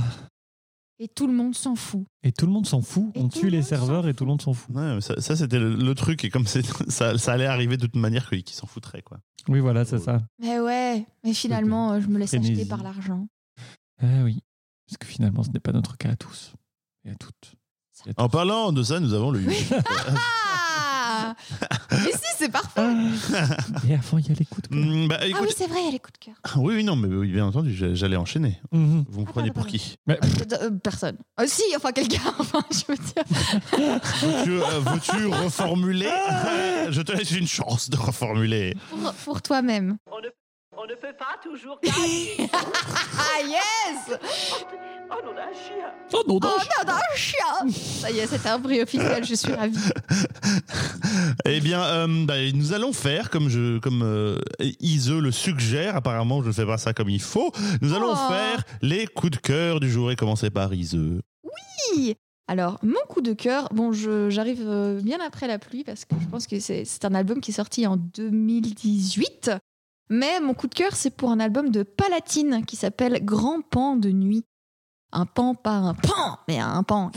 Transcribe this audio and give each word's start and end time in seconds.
Et 1.01 1.09
tout 1.09 1.27
le 1.27 1.33
monde 1.33 1.55
s'en 1.57 1.75
fout. 1.75 2.05
Et 2.23 2.31
tout 2.31 2.47
le 2.47 2.53
monde 2.53 2.67
s'en 2.67 2.81
fout. 2.81 3.11
Et 3.15 3.21
On 3.21 3.29
tue 3.29 3.45
le 3.47 3.51
les 3.57 3.63
serveurs 3.63 4.07
et 4.07 4.15
tout 4.15 4.25
le 4.25 4.31
monde 4.31 4.43
s'en 4.43 4.53
fout. 4.53 4.75
Ouais, 4.77 5.01
ça, 5.01 5.21
ça, 5.21 5.35
c'était 5.35 5.59
le, 5.59 5.75
le 5.75 5.95
truc. 5.95 6.25
Et 6.25 6.31
comme 6.31 6.47
ça, 6.89 7.19
ça 7.19 7.33
allait 7.33 7.47
arriver 7.47 7.77
de 7.77 7.87
toute 7.87 7.97
manière, 7.97 8.31
qu'ils 8.31 8.49
s'en 8.51 8.67
foutraient. 8.67 9.03
Quoi. 9.03 9.19
Oui, 9.49 9.59
voilà, 9.61 9.85
c'est 9.85 9.99
ça. 9.99 10.23
Mais 10.39 10.61
ouais, 10.61 11.05
mais 11.25 11.35
finalement, 11.35 11.93
euh, 11.93 12.01
je 12.01 12.07
me 12.07 12.19
laisse 12.19 12.33
acheter 12.35 12.65
par 12.65 12.83
l'argent. 12.83 13.27
Ah 14.01 14.23
oui. 14.23 14.41
Parce 14.87 14.99
que 14.99 15.07
finalement, 15.07 15.43
ce 15.43 15.51
n'est 15.51 15.61
pas 15.61 15.73
notre 15.73 15.97
cas 15.97 16.11
à 16.11 16.17
tous. 16.17 16.53
Et 17.05 17.11
à 17.11 17.15
toutes. 17.17 17.55
Et 18.07 18.11
à 18.11 18.23
En 18.23 18.29
tous. 18.29 18.33
parlant 18.33 18.73
de 18.73 18.83
ça, 18.83 19.01
nous 19.01 19.15
avons 19.15 19.31
le 19.31 19.41
Ah 20.07 21.35
Mais 21.91 22.13
c'est 22.45 22.51
parfait. 22.53 22.81
Et 23.89 23.95
avant, 23.95 24.19
il 24.19 24.29
y 24.29 24.31
a 24.31 24.35
les 24.39 24.45
coups 24.45 24.69
de 24.69 24.75
cœur. 24.75 24.85
Mm, 24.85 25.09
bah, 25.09 25.19
Ah 25.21 25.39
oui, 25.43 25.49
c'est 25.57 25.67
vrai, 25.67 25.79
il 25.81 25.85
y 25.87 25.89
a 25.89 25.93
les 25.93 25.99
coups 25.99 26.13
de 26.21 26.25
cœur. 26.27 26.35
oui, 26.57 26.75
oui, 26.77 26.85
non, 26.85 26.97
mais 26.97 27.09
oui, 27.09 27.31
bien 27.33 27.47
entendu, 27.47 27.75
j'a- 27.75 27.95
j'allais 27.95 28.17
enchaîner. 28.17 28.61
Mhm. 28.73 29.05
Vous 29.09 29.21
me 29.23 29.27
Ah, 29.27 29.31
prenez 29.33 29.49
pardon, 29.49 29.61
pour 29.63 29.67
qui? 29.71 29.97
Mais- 30.07 30.19
Euh, 30.23 30.57
euh, 30.63 30.71
personne. 30.83 31.17
Euh, 31.41 31.45
si, 31.47 31.63
enfin 31.77 31.93
quelqu'un, 31.93 32.21
enfin, 32.39 32.61
je 32.71 32.83
veux 32.89 32.97
dire. 32.97 33.25
Veux-tu, 34.23 34.51
euh, 34.63 34.81
veux-tu 34.81 35.27
reformuler? 35.27 36.11
Je 36.91 37.01
te 37.01 37.13
laisse 37.13 37.31
une 37.33 37.47
chance 37.49 37.89
de 37.89 37.97
reformuler. 37.97 38.75
Pour, 38.91 39.13
pour 39.25 39.43
toi-même. 39.43 39.97
On 40.13 40.21
ne, 40.21 40.29
on 40.77 40.87
ne 40.87 40.95
peut 40.95 41.15
pas 41.19 41.37
toujours 41.43 41.79
gagner. 41.83 42.49
Ah 43.17 43.41
yes 43.47 44.19
oh 45.11 45.15
non, 45.25 45.33
d'un 45.35 45.53
chien. 45.53 45.91
Oh 46.13 46.23
non, 46.27 46.39
Oh 46.43 46.59
non, 46.87 46.93
non, 46.93 46.99
chien 47.15 47.71
Ça 48.01 48.11
y 48.11 48.19
est, 48.19 48.27
c'est 48.27 48.47
un 48.47 48.59
bruit 48.59 48.83
officiel, 48.83 49.25
je 49.25 49.35
suis 49.35 49.53
ravie. 49.53 49.77
Eh 51.47 51.61
bien, 51.61 51.83
euh, 51.83 52.25
bah, 52.27 52.35
nous 52.55 52.73
allons 52.73 52.93
faire, 52.93 53.31
comme, 53.31 53.49
je, 53.49 53.79
comme 53.79 54.03
euh, 54.03 54.39
Ise 54.81 55.11
le 55.13 55.31
suggère, 55.31 55.97
apparemment 55.97 56.43
je 56.43 56.49
ne 56.49 56.53
fais 56.53 56.67
pas 56.67 56.79
ça 56.79 56.93
comme 56.93 57.09
il 57.11 57.21
faut, 57.21 57.53
nous 57.83 57.93
allons 57.95 58.13
Oh. 58.13 58.29
faire 58.29 58.63
les 58.83 59.07
coups 59.07 59.33
de 59.33 59.37
cœur 59.39 59.81
du 59.81 59.91
jour 59.91 60.11
et 60.11 60.17
commencer 60.17 60.51
par 60.51 60.73
Ise. 60.75 60.99
Alors, 62.49 62.79
mon 62.83 63.01
coup 63.09 63.21
de 63.23 63.33
cœur, 63.33 63.69
bon, 63.73 63.93
je- 63.93 64.29
j'arrive 64.31 64.63
euh, 64.67 65.01
bien 65.01 65.19
après 65.25 65.47
la 65.47 65.59
pluie 65.59 65.83
parce 65.85 66.05
que 66.05 66.15
je 66.21 66.27
pense 66.29 66.47
que 66.47 66.61
c'est 66.61 66.85
c'est 66.85 67.05
un 67.07 67.15
album 67.15 67.41
qui 67.41 67.53
est 67.53 67.55
sorti 67.55 67.87
en 67.87 67.97
2018. 67.97 69.51
Mais 70.11 70.41
mon 70.41 70.55
coup 70.55 70.67
de 70.67 70.75
cœur, 70.75 70.95
c'est 70.95 71.11
pour 71.11 71.31
un 71.31 71.41
album 71.41 71.71
de 71.71 71.83
Palatine 71.83 72.65
qui 72.67 72.77
s'appelle 72.77 73.25
Grand 73.25 73.61
Pan 73.63 73.97
de 73.97 74.11
nuit. 74.11 74.45
Un 75.13 75.27
pan, 75.27 75.55
pas 75.55 75.71
un 75.77 75.95
pan, 75.95 76.39
mais 76.49 76.59
un 76.59 76.83
pan. 76.83 77.11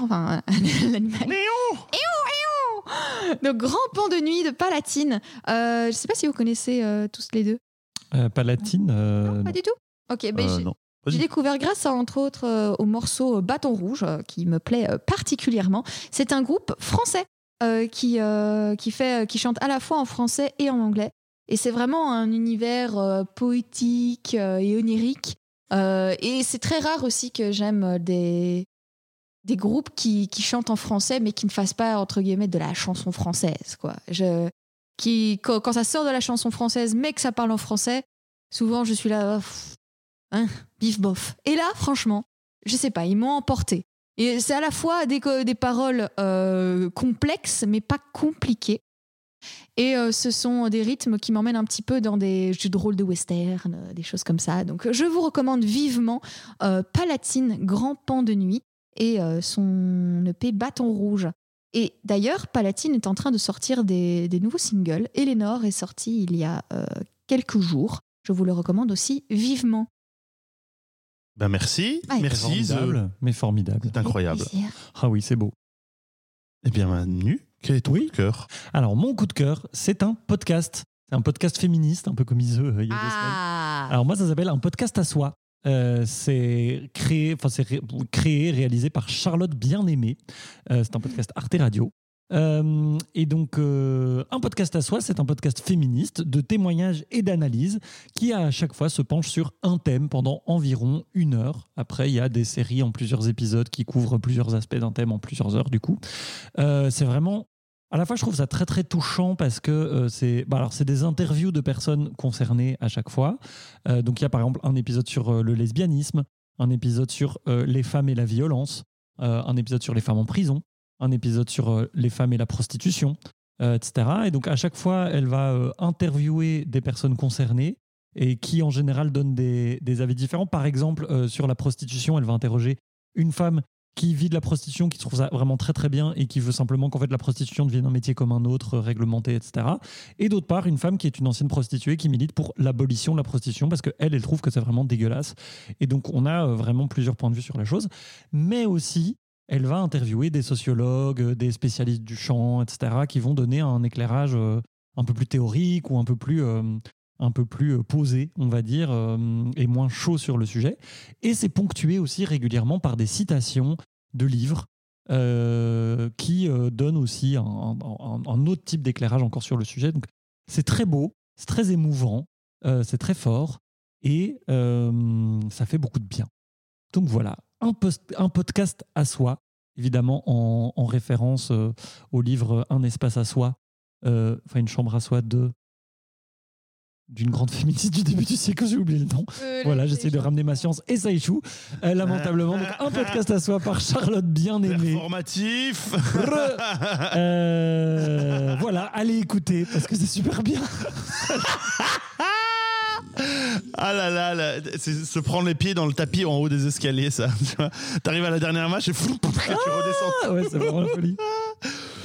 Enfin, 0.00 0.40
l'animal. 0.90 1.22
Éou, 1.24 1.78
éou. 1.92 3.36
Donc, 3.42 3.56
Grand 3.58 3.76
Pan 3.94 4.08
de 4.08 4.16
nuit 4.22 4.42
de 4.44 4.50
Palatine. 4.50 5.20
Euh, 5.48 5.86
je 5.86 5.92
sais 5.92 6.08
pas 6.08 6.14
si 6.14 6.26
vous 6.26 6.32
connaissez 6.32 6.82
euh, 6.82 7.06
tous 7.08 7.28
les 7.32 7.44
deux. 7.44 7.58
Euh, 8.14 8.28
Palatine. 8.28 8.88
euh, 8.90 9.30
non, 9.38 9.44
pas 9.44 9.52
du 9.52 9.62
tout. 9.62 9.72
Ok, 10.12 10.30
ben 10.32 10.48
Euh, 10.48 10.56
j'ai- 10.58 10.64
non. 10.64 10.74
j'ai 11.06 11.12
Vas-y. 11.12 11.20
découvert 11.22 11.58
grâce 11.58 11.86
à, 11.86 11.92
entre 11.92 12.18
autres 12.18 12.44
euh, 12.46 12.74
au 12.78 12.84
morceau 12.84 13.40
Bâton 13.42 13.74
Rouge, 13.74 14.02
euh, 14.04 14.22
qui 14.22 14.46
me 14.46 14.58
plaît 14.58 14.88
euh, 14.90 14.98
particulièrement. 14.98 15.84
C'est 16.10 16.32
un 16.32 16.42
groupe 16.42 16.74
français 16.78 17.24
euh, 17.62 17.86
qui, 17.86 18.20
euh, 18.20 18.74
qui, 18.76 18.90
fait, 18.90 19.28
qui 19.28 19.38
chante 19.38 19.62
à 19.62 19.68
la 19.68 19.80
fois 19.80 19.98
en 19.98 20.04
français 20.04 20.52
et 20.58 20.70
en 20.70 20.80
anglais. 20.80 21.10
Et 21.48 21.56
c'est 21.56 21.70
vraiment 21.70 22.12
un 22.12 22.32
univers 22.32 22.96
euh, 22.98 23.24
poétique 23.24 24.34
euh, 24.34 24.58
et 24.58 24.76
onirique. 24.76 25.36
Euh, 25.72 26.14
et 26.20 26.42
c'est 26.42 26.58
très 26.58 26.78
rare 26.78 27.04
aussi 27.04 27.30
que 27.30 27.52
j'aime 27.52 27.98
des, 27.98 28.66
des 29.44 29.56
groupes 29.56 29.90
qui, 29.94 30.28
qui 30.28 30.42
chantent 30.42 30.70
en 30.70 30.76
français, 30.76 31.20
mais 31.20 31.32
qui 31.32 31.46
ne 31.46 31.50
fassent 31.50 31.74
pas, 31.74 31.98
entre 31.98 32.22
guillemets, 32.22 32.48
de 32.48 32.58
la 32.58 32.72
chanson 32.74 33.12
française. 33.12 33.76
Quoi. 33.78 33.94
Je, 34.08 34.48
qui, 34.96 35.40
quand, 35.42 35.72
ça 35.72 35.84
sort 35.84 36.04
de 36.04 36.10
la 36.10 36.20
chanson 36.20 36.50
française, 36.50 36.94
mais 36.94 37.12
que 37.12 37.20
ça 37.20 37.32
parle 37.32 37.50
en 37.50 37.58
français, 37.58 38.04
souvent 38.50 38.84
je 38.84 38.94
suis 38.94 39.08
là, 39.08 39.36
oh, 39.36 39.40
pff, 39.40 39.74
hein, 40.32 40.46
bif 40.78 41.00
bof. 41.00 41.34
Et 41.44 41.56
là, 41.56 41.70
franchement, 41.74 42.24
je 42.64 42.76
sais 42.76 42.90
pas, 42.90 43.04
ils 43.04 43.16
m'ont 43.16 43.32
emporté. 43.32 43.84
Et 44.16 44.38
c'est 44.40 44.54
à 44.54 44.60
la 44.60 44.70
fois 44.70 45.06
des, 45.06 45.20
des 45.44 45.54
paroles 45.56 46.08
complexes, 46.94 47.64
mais 47.66 47.80
pas 47.80 47.98
compliquées. 48.12 48.80
Et 49.76 49.96
euh, 49.96 50.12
ce 50.12 50.30
sont 50.30 50.68
des 50.68 50.82
rythmes 50.82 51.18
qui 51.18 51.32
m'emmènent 51.32 51.56
un 51.56 51.64
petit 51.64 51.82
peu 51.82 52.00
dans 52.00 52.16
des 52.16 52.52
jeux 52.52 52.68
de 52.68 52.76
rôle 52.78 52.94
de 52.96 53.02
western, 53.02 53.74
euh, 53.74 53.92
des 53.92 54.02
choses 54.04 54.22
comme 54.22 54.38
ça. 54.38 54.64
Donc, 54.64 54.90
je 54.90 55.04
vous 55.04 55.20
recommande 55.20 55.64
vivement 55.64 56.20
euh, 56.62 56.82
Palatine, 56.92 57.58
Grand 57.64 57.96
Pan 57.96 58.22
de 58.22 58.34
Nuit, 58.34 58.62
et 58.96 59.20
euh, 59.20 59.40
son 59.40 60.24
EP 60.26 60.52
Bâton 60.52 60.92
Rouge. 60.92 61.28
Et 61.72 61.94
d'ailleurs, 62.04 62.46
Palatine 62.46 62.94
est 62.94 63.08
en 63.08 63.14
train 63.14 63.32
de 63.32 63.38
sortir 63.38 63.82
des, 63.82 64.28
des 64.28 64.38
nouveaux 64.38 64.58
singles. 64.58 65.08
Eleanor 65.14 65.64
est 65.64 65.72
sorti 65.72 66.22
il 66.22 66.36
y 66.36 66.44
a 66.44 66.62
euh, 66.72 66.86
quelques 67.26 67.58
jours. 67.58 68.02
Je 68.22 68.32
vous 68.32 68.44
le 68.44 68.52
recommande 68.52 68.92
aussi 68.92 69.24
vivement. 69.28 69.88
Ben 71.36 71.48
merci, 71.48 72.00
Ouais. 72.10 72.20
merci. 72.20 72.42
Formidable, 72.64 73.10
mais 73.20 73.32
formidable. 73.32 73.80
C'est 73.82 73.96
incroyable. 73.96 74.44
Ah 74.94 75.08
oui, 75.08 75.20
c'est 75.20 75.34
beau. 75.34 75.52
Eh 76.64 76.70
bien, 76.70 76.86
Manu, 76.86 77.40
quel 77.64 77.76
est 77.76 77.80
ton 77.80 77.92
Oui. 77.92 78.00
coup 78.06 78.12
de 78.12 78.16
cœur? 78.16 78.46
Alors, 78.72 78.94
mon 78.94 79.14
coup 79.14 79.26
de 79.26 79.32
cœur, 79.32 79.66
c'est 79.72 80.02
un 80.02 80.14
podcast. 80.26 80.84
C'est 81.08 81.14
un 81.16 81.20
podcast 81.22 81.58
féministe, 81.58 82.08
un 82.08 82.14
peu 82.14 82.24
comme 82.24 82.40
Iseux 82.40 82.64
euh, 82.76 82.82
il 82.84 82.88
y 82.88 82.92
a 82.92 82.94
deux 82.94 83.10
semaines. 83.10 83.34
Ah 83.36 83.88
Alors 83.90 84.04
moi, 84.04 84.16
ça 84.16 84.26
s'appelle 84.28 84.48
un 84.48 84.58
podcast 84.58 84.96
à 84.98 85.04
soi. 85.04 85.34
Euh, 85.66 86.04
c'est 86.06 86.90
créé, 86.92 87.32
enfin 87.34 87.48
c'est 87.48 87.66
ré- 87.66 87.80
créé, 88.10 88.50
réalisé 88.50 88.90
par 88.90 89.08
Charlotte 89.08 89.54
Bien-Aimée. 89.54 90.18
Euh, 90.70 90.84
c'est 90.84 90.94
un 90.96 91.00
podcast 91.00 91.30
Arte 91.36 91.56
Radio. 91.58 91.90
Euh, 92.32 92.98
et 93.14 93.26
donc, 93.26 93.58
euh, 93.58 94.24
un 94.30 94.40
podcast 94.40 94.74
à 94.76 94.80
soi, 94.82 95.00
c'est 95.02 95.20
un 95.20 95.24
podcast 95.26 95.60
féministe 95.60 96.22
de 96.22 96.40
témoignages 96.40 97.04
et 97.10 97.20
d'analyse 97.22 97.78
qui, 98.16 98.32
à 98.32 98.50
chaque 98.50 98.72
fois, 98.74 98.88
se 98.88 99.02
penche 99.02 99.28
sur 99.28 99.52
un 99.62 99.76
thème 99.78 100.08
pendant 100.08 100.42
environ 100.46 101.04
une 101.12 101.34
heure. 101.34 101.68
Après, 101.76 102.10
il 102.10 102.14
y 102.14 102.20
a 102.20 102.28
des 102.30 102.44
séries 102.44 102.82
en 102.82 102.92
plusieurs 102.92 103.28
épisodes 103.28 103.68
qui 103.68 103.84
couvrent 103.84 104.16
plusieurs 104.18 104.54
aspects 104.54 104.76
d'un 104.76 104.90
thème 104.92 105.12
en 105.12 105.18
plusieurs 105.18 105.54
heures, 105.54 105.68
du 105.70 105.80
coup. 105.80 105.98
Euh, 106.58 106.88
c'est 106.90 107.04
vraiment. 107.04 107.46
À 107.94 107.96
la 107.96 108.06
fois, 108.06 108.16
je 108.16 108.22
trouve 108.22 108.34
ça 108.34 108.48
très 108.48 108.66
très 108.66 108.82
touchant 108.82 109.36
parce 109.36 109.60
que 109.60 109.70
euh, 109.70 110.08
c'est 110.08 110.44
bah 110.48 110.56
alors 110.56 110.72
c'est 110.72 110.84
des 110.84 111.04
interviews 111.04 111.52
de 111.52 111.60
personnes 111.60 112.12
concernées 112.16 112.76
à 112.80 112.88
chaque 112.88 113.08
fois. 113.08 113.38
Euh, 113.86 114.02
donc 114.02 114.18
il 114.18 114.22
y 114.22 114.24
a 114.24 114.28
par 114.28 114.40
exemple 114.40 114.58
un 114.64 114.74
épisode 114.74 115.08
sur 115.08 115.32
euh, 115.32 115.42
le 115.44 115.54
lesbianisme, 115.54 116.24
un 116.58 116.70
épisode 116.70 117.12
sur 117.12 117.38
les 117.46 117.84
femmes 117.84 118.08
et 118.08 118.16
la 118.16 118.24
violence, 118.24 118.82
un 119.18 119.56
épisode 119.56 119.82
sur 119.82 119.94
les 119.94 120.00
femmes 120.00 120.18
en 120.18 120.24
prison, 120.24 120.62
un 120.98 121.12
épisode 121.12 121.48
sur 121.48 121.86
les 121.94 122.10
femmes 122.10 122.32
et 122.32 122.36
la 122.36 122.46
prostitution, 122.46 123.16
etc. 123.60 124.08
Et 124.26 124.30
donc 124.30 124.46
à 124.46 124.54
chaque 124.54 124.76
fois, 124.76 125.08
elle 125.10 125.26
va 125.26 125.72
interviewer 125.78 126.64
des 126.64 126.80
personnes 126.80 127.16
concernées 127.16 127.76
et 128.14 128.36
qui 128.36 128.62
en 128.62 128.70
général 128.70 129.10
donnent 129.10 129.34
des, 129.34 129.80
des 129.82 130.00
avis 130.00 130.14
différents. 130.14 130.46
Par 130.46 130.64
exemple, 130.64 131.28
sur 131.28 131.48
la 131.48 131.56
prostitution, 131.56 132.18
elle 132.18 132.24
va 132.24 132.34
interroger 132.34 132.78
une 133.16 133.32
femme 133.32 133.60
qui 133.94 134.14
vit 134.14 134.28
de 134.28 134.34
la 134.34 134.40
prostitution, 134.40 134.88
qui 134.88 134.98
trouve 134.98 135.14
ça 135.14 135.28
vraiment 135.32 135.56
très 135.56 135.72
très 135.72 135.88
bien 135.88 136.12
et 136.16 136.26
qui 136.26 136.40
veut 136.40 136.52
simplement 136.52 136.90
qu'en 136.90 136.98
fait 136.98 137.10
la 137.10 137.18
prostitution 137.18 137.64
devienne 137.64 137.86
un 137.86 137.90
métier 137.90 138.14
comme 138.14 138.32
un 138.32 138.44
autre, 138.44 138.74
euh, 138.74 138.80
réglementé, 138.80 139.34
etc. 139.34 139.66
Et 140.18 140.28
d'autre 140.28 140.46
part, 140.46 140.66
une 140.66 140.78
femme 140.78 140.98
qui 140.98 141.06
est 141.06 141.18
une 141.18 141.26
ancienne 141.26 141.48
prostituée 141.48 141.96
qui 141.96 142.08
milite 142.08 142.32
pour 142.32 142.52
l'abolition 142.56 143.12
de 143.12 143.18
la 143.18 143.22
prostitution 143.22 143.68
parce 143.68 143.82
qu'elle, 143.82 143.94
elle 143.98 144.22
trouve 144.22 144.40
que 144.40 144.50
c'est 144.50 144.60
vraiment 144.60 144.84
dégueulasse. 144.84 145.34
Et 145.80 145.86
donc 145.86 146.12
on 146.12 146.26
a 146.26 146.46
euh, 146.46 146.54
vraiment 146.54 146.88
plusieurs 146.88 147.16
points 147.16 147.30
de 147.30 147.36
vue 147.36 147.42
sur 147.42 147.56
la 147.56 147.64
chose. 147.64 147.88
Mais 148.32 148.66
aussi, 148.66 149.16
elle 149.46 149.66
va 149.66 149.76
interviewer 149.76 150.30
des 150.30 150.42
sociologues, 150.42 151.20
euh, 151.20 151.34
des 151.34 151.52
spécialistes 151.52 152.02
du 152.02 152.16
champ, 152.16 152.62
etc., 152.62 153.06
qui 153.08 153.20
vont 153.20 153.34
donner 153.34 153.60
un 153.60 153.82
éclairage 153.82 154.36
un 154.96 155.04
peu 155.04 155.14
plus 155.14 155.26
théorique 155.26 155.90
ou 155.90 155.98
un 155.98 156.04
peu 156.04 156.16
plus, 156.16 156.42
un 157.18 157.30
peu 157.30 157.44
plus 157.44 157.78
euh, 157.78 157.82
posé, 157.82 158.30
on 158.36 158.48
va 158.48 158.62
dire, 158.62 158.90
euh, 158.90 159.50
et 159.56 159.66
moins 159.66 159.88
chaud 159.88 160.18
sur 160.18 160.38
le 160.38 160.46
sujet. 160.46 160.78
Et 161.22 161.34
c'est 161.34 161.48
ponctué 161.48 161.98
aussi 161.98 162.24
régulièrement 162.24 162.78
par 162.78 162.96
des 162.96 163.06
citations 163.06 163.76
de 164.14 164.26
livres 164.26 164.66
euh, 165.10 166.08
qui 166.16 166.48
donnent 166.72 166.96
aussi 166.96 167.36
un, 167.36 168.46
autre 168.46 168.64
type 168.64 168.82
d'éclairage 168.82 169.22
encore 169.22 169.42
sur 169.42 169.56
le 169.56 169.64
sujet. 169.64 169.92
Donc 169.92 170.06
c'est 170.50 170.62
très 170.62 170.84
beau, 170.84 171.14
c'est 171.36 171.46
très 171.46 171.72
émouvant, 171.72 172.26
c'est 172.84 172.98
très 172.98 173.14
fort 173.14 173.58
et 174.02 174.38
ça 174.46 175.66
fait 175.66 175.78
beaucoup 175.78 175.98
de 175.98 176.06
bien. 176.06 176.26
Donc 176.92 177.06
voilà, 177.06 177.36
un, 177.60 177.72
podcast 178.28 178.84
à 178.94 179.04
soi, 179.04 179.42
évidemment 179.76 180.22
en, 180.26 180.72
en 180.76 180.86
référence 180.86 181.52
au 182.12 182.22
livre 182.22 182.64
Un 182.70 182.82
espace 182.84 183.16
à 183.16 183.24
soi, 183.24 183.58
enfin 184.06 184.60
une 184.60 184.68
chambre 184.68 184.94
à 184.94 185.00
soi 185.00 185.20
de 185.20 185.52
d'une 187.08 187.30
grande 187.30 187.50
féministe 187.50 187.92
du 187.92 188.02
début 188.02 188.24
du 188.24 188.34
siècle, 188.36 188.66
j'ai 188.66 188.76
oublié 188.76 188.98
le 188.98 189.04
nom. 189.04 189.24
Voilà, 189.64 189.86
j'essaie 189.86 190.10
de 190.10 190.18
ramener 190.18 190.42
ma 190.42 190.56
science 190.56 190.82
et 190.88 190.96
ça 190.96 191.10
échoue, 191.10 191.42
euh, 191.84 191.94
lamentablement. 191.94 192.56
Donc 192.58 192.66
un 192.80 192.90
podcast 192.90 193.30
à 193.30 193.38
soi 193.40 193.60
par 193.60 193.80
Charlotte 193.80 194.24
Bien-Aimée. 194.26 194.92
Performatif 194.92 195.94
Euh, 197.16 198.56
voilà, 198.60 198.84
allez 198.86 199.18
écouter 199.18 199.66
parce 199.70 199.86
que 199.86 199.94
c'est 199.96 200.06
super 200.06 200.42
bien. 200.42 200.60
Ah 203.76 203.92
là 203.92 204.10
là, 204.10 204.34
là, 204.34 204.54
c'est 204.78 204.94
se 205.04 205.18
prendre 205.20 205.46
les 205.46 205.54
pieds 205.54 205.74
dans 205.74 205.86
le 205.86 205.92
tapis 205.92 206.24
en 206.24 206.32
haut 206.34 206.48
des 206.48 206.66
escaliers, 206.66 207.10
ça. 207.10 207.28
tu 207.48 207.56
vois. 207.56 207.70
T'arrives 208.02 208.24
à 208.24 208.30
la 208.30 208.38
dernière 208.40 208.68
marche 208.68 208.88
et 208.88 208.92
fou, 208.92 209.16
tu 209.20 209.28
redescends. 209.28 210.12
Ah 210.24 210.32
ouais, 210.32 210.42
c'est 210.50 210.58
vraiment 210.58 210.80
la 210.80 210.88
folie. 210.88 211.16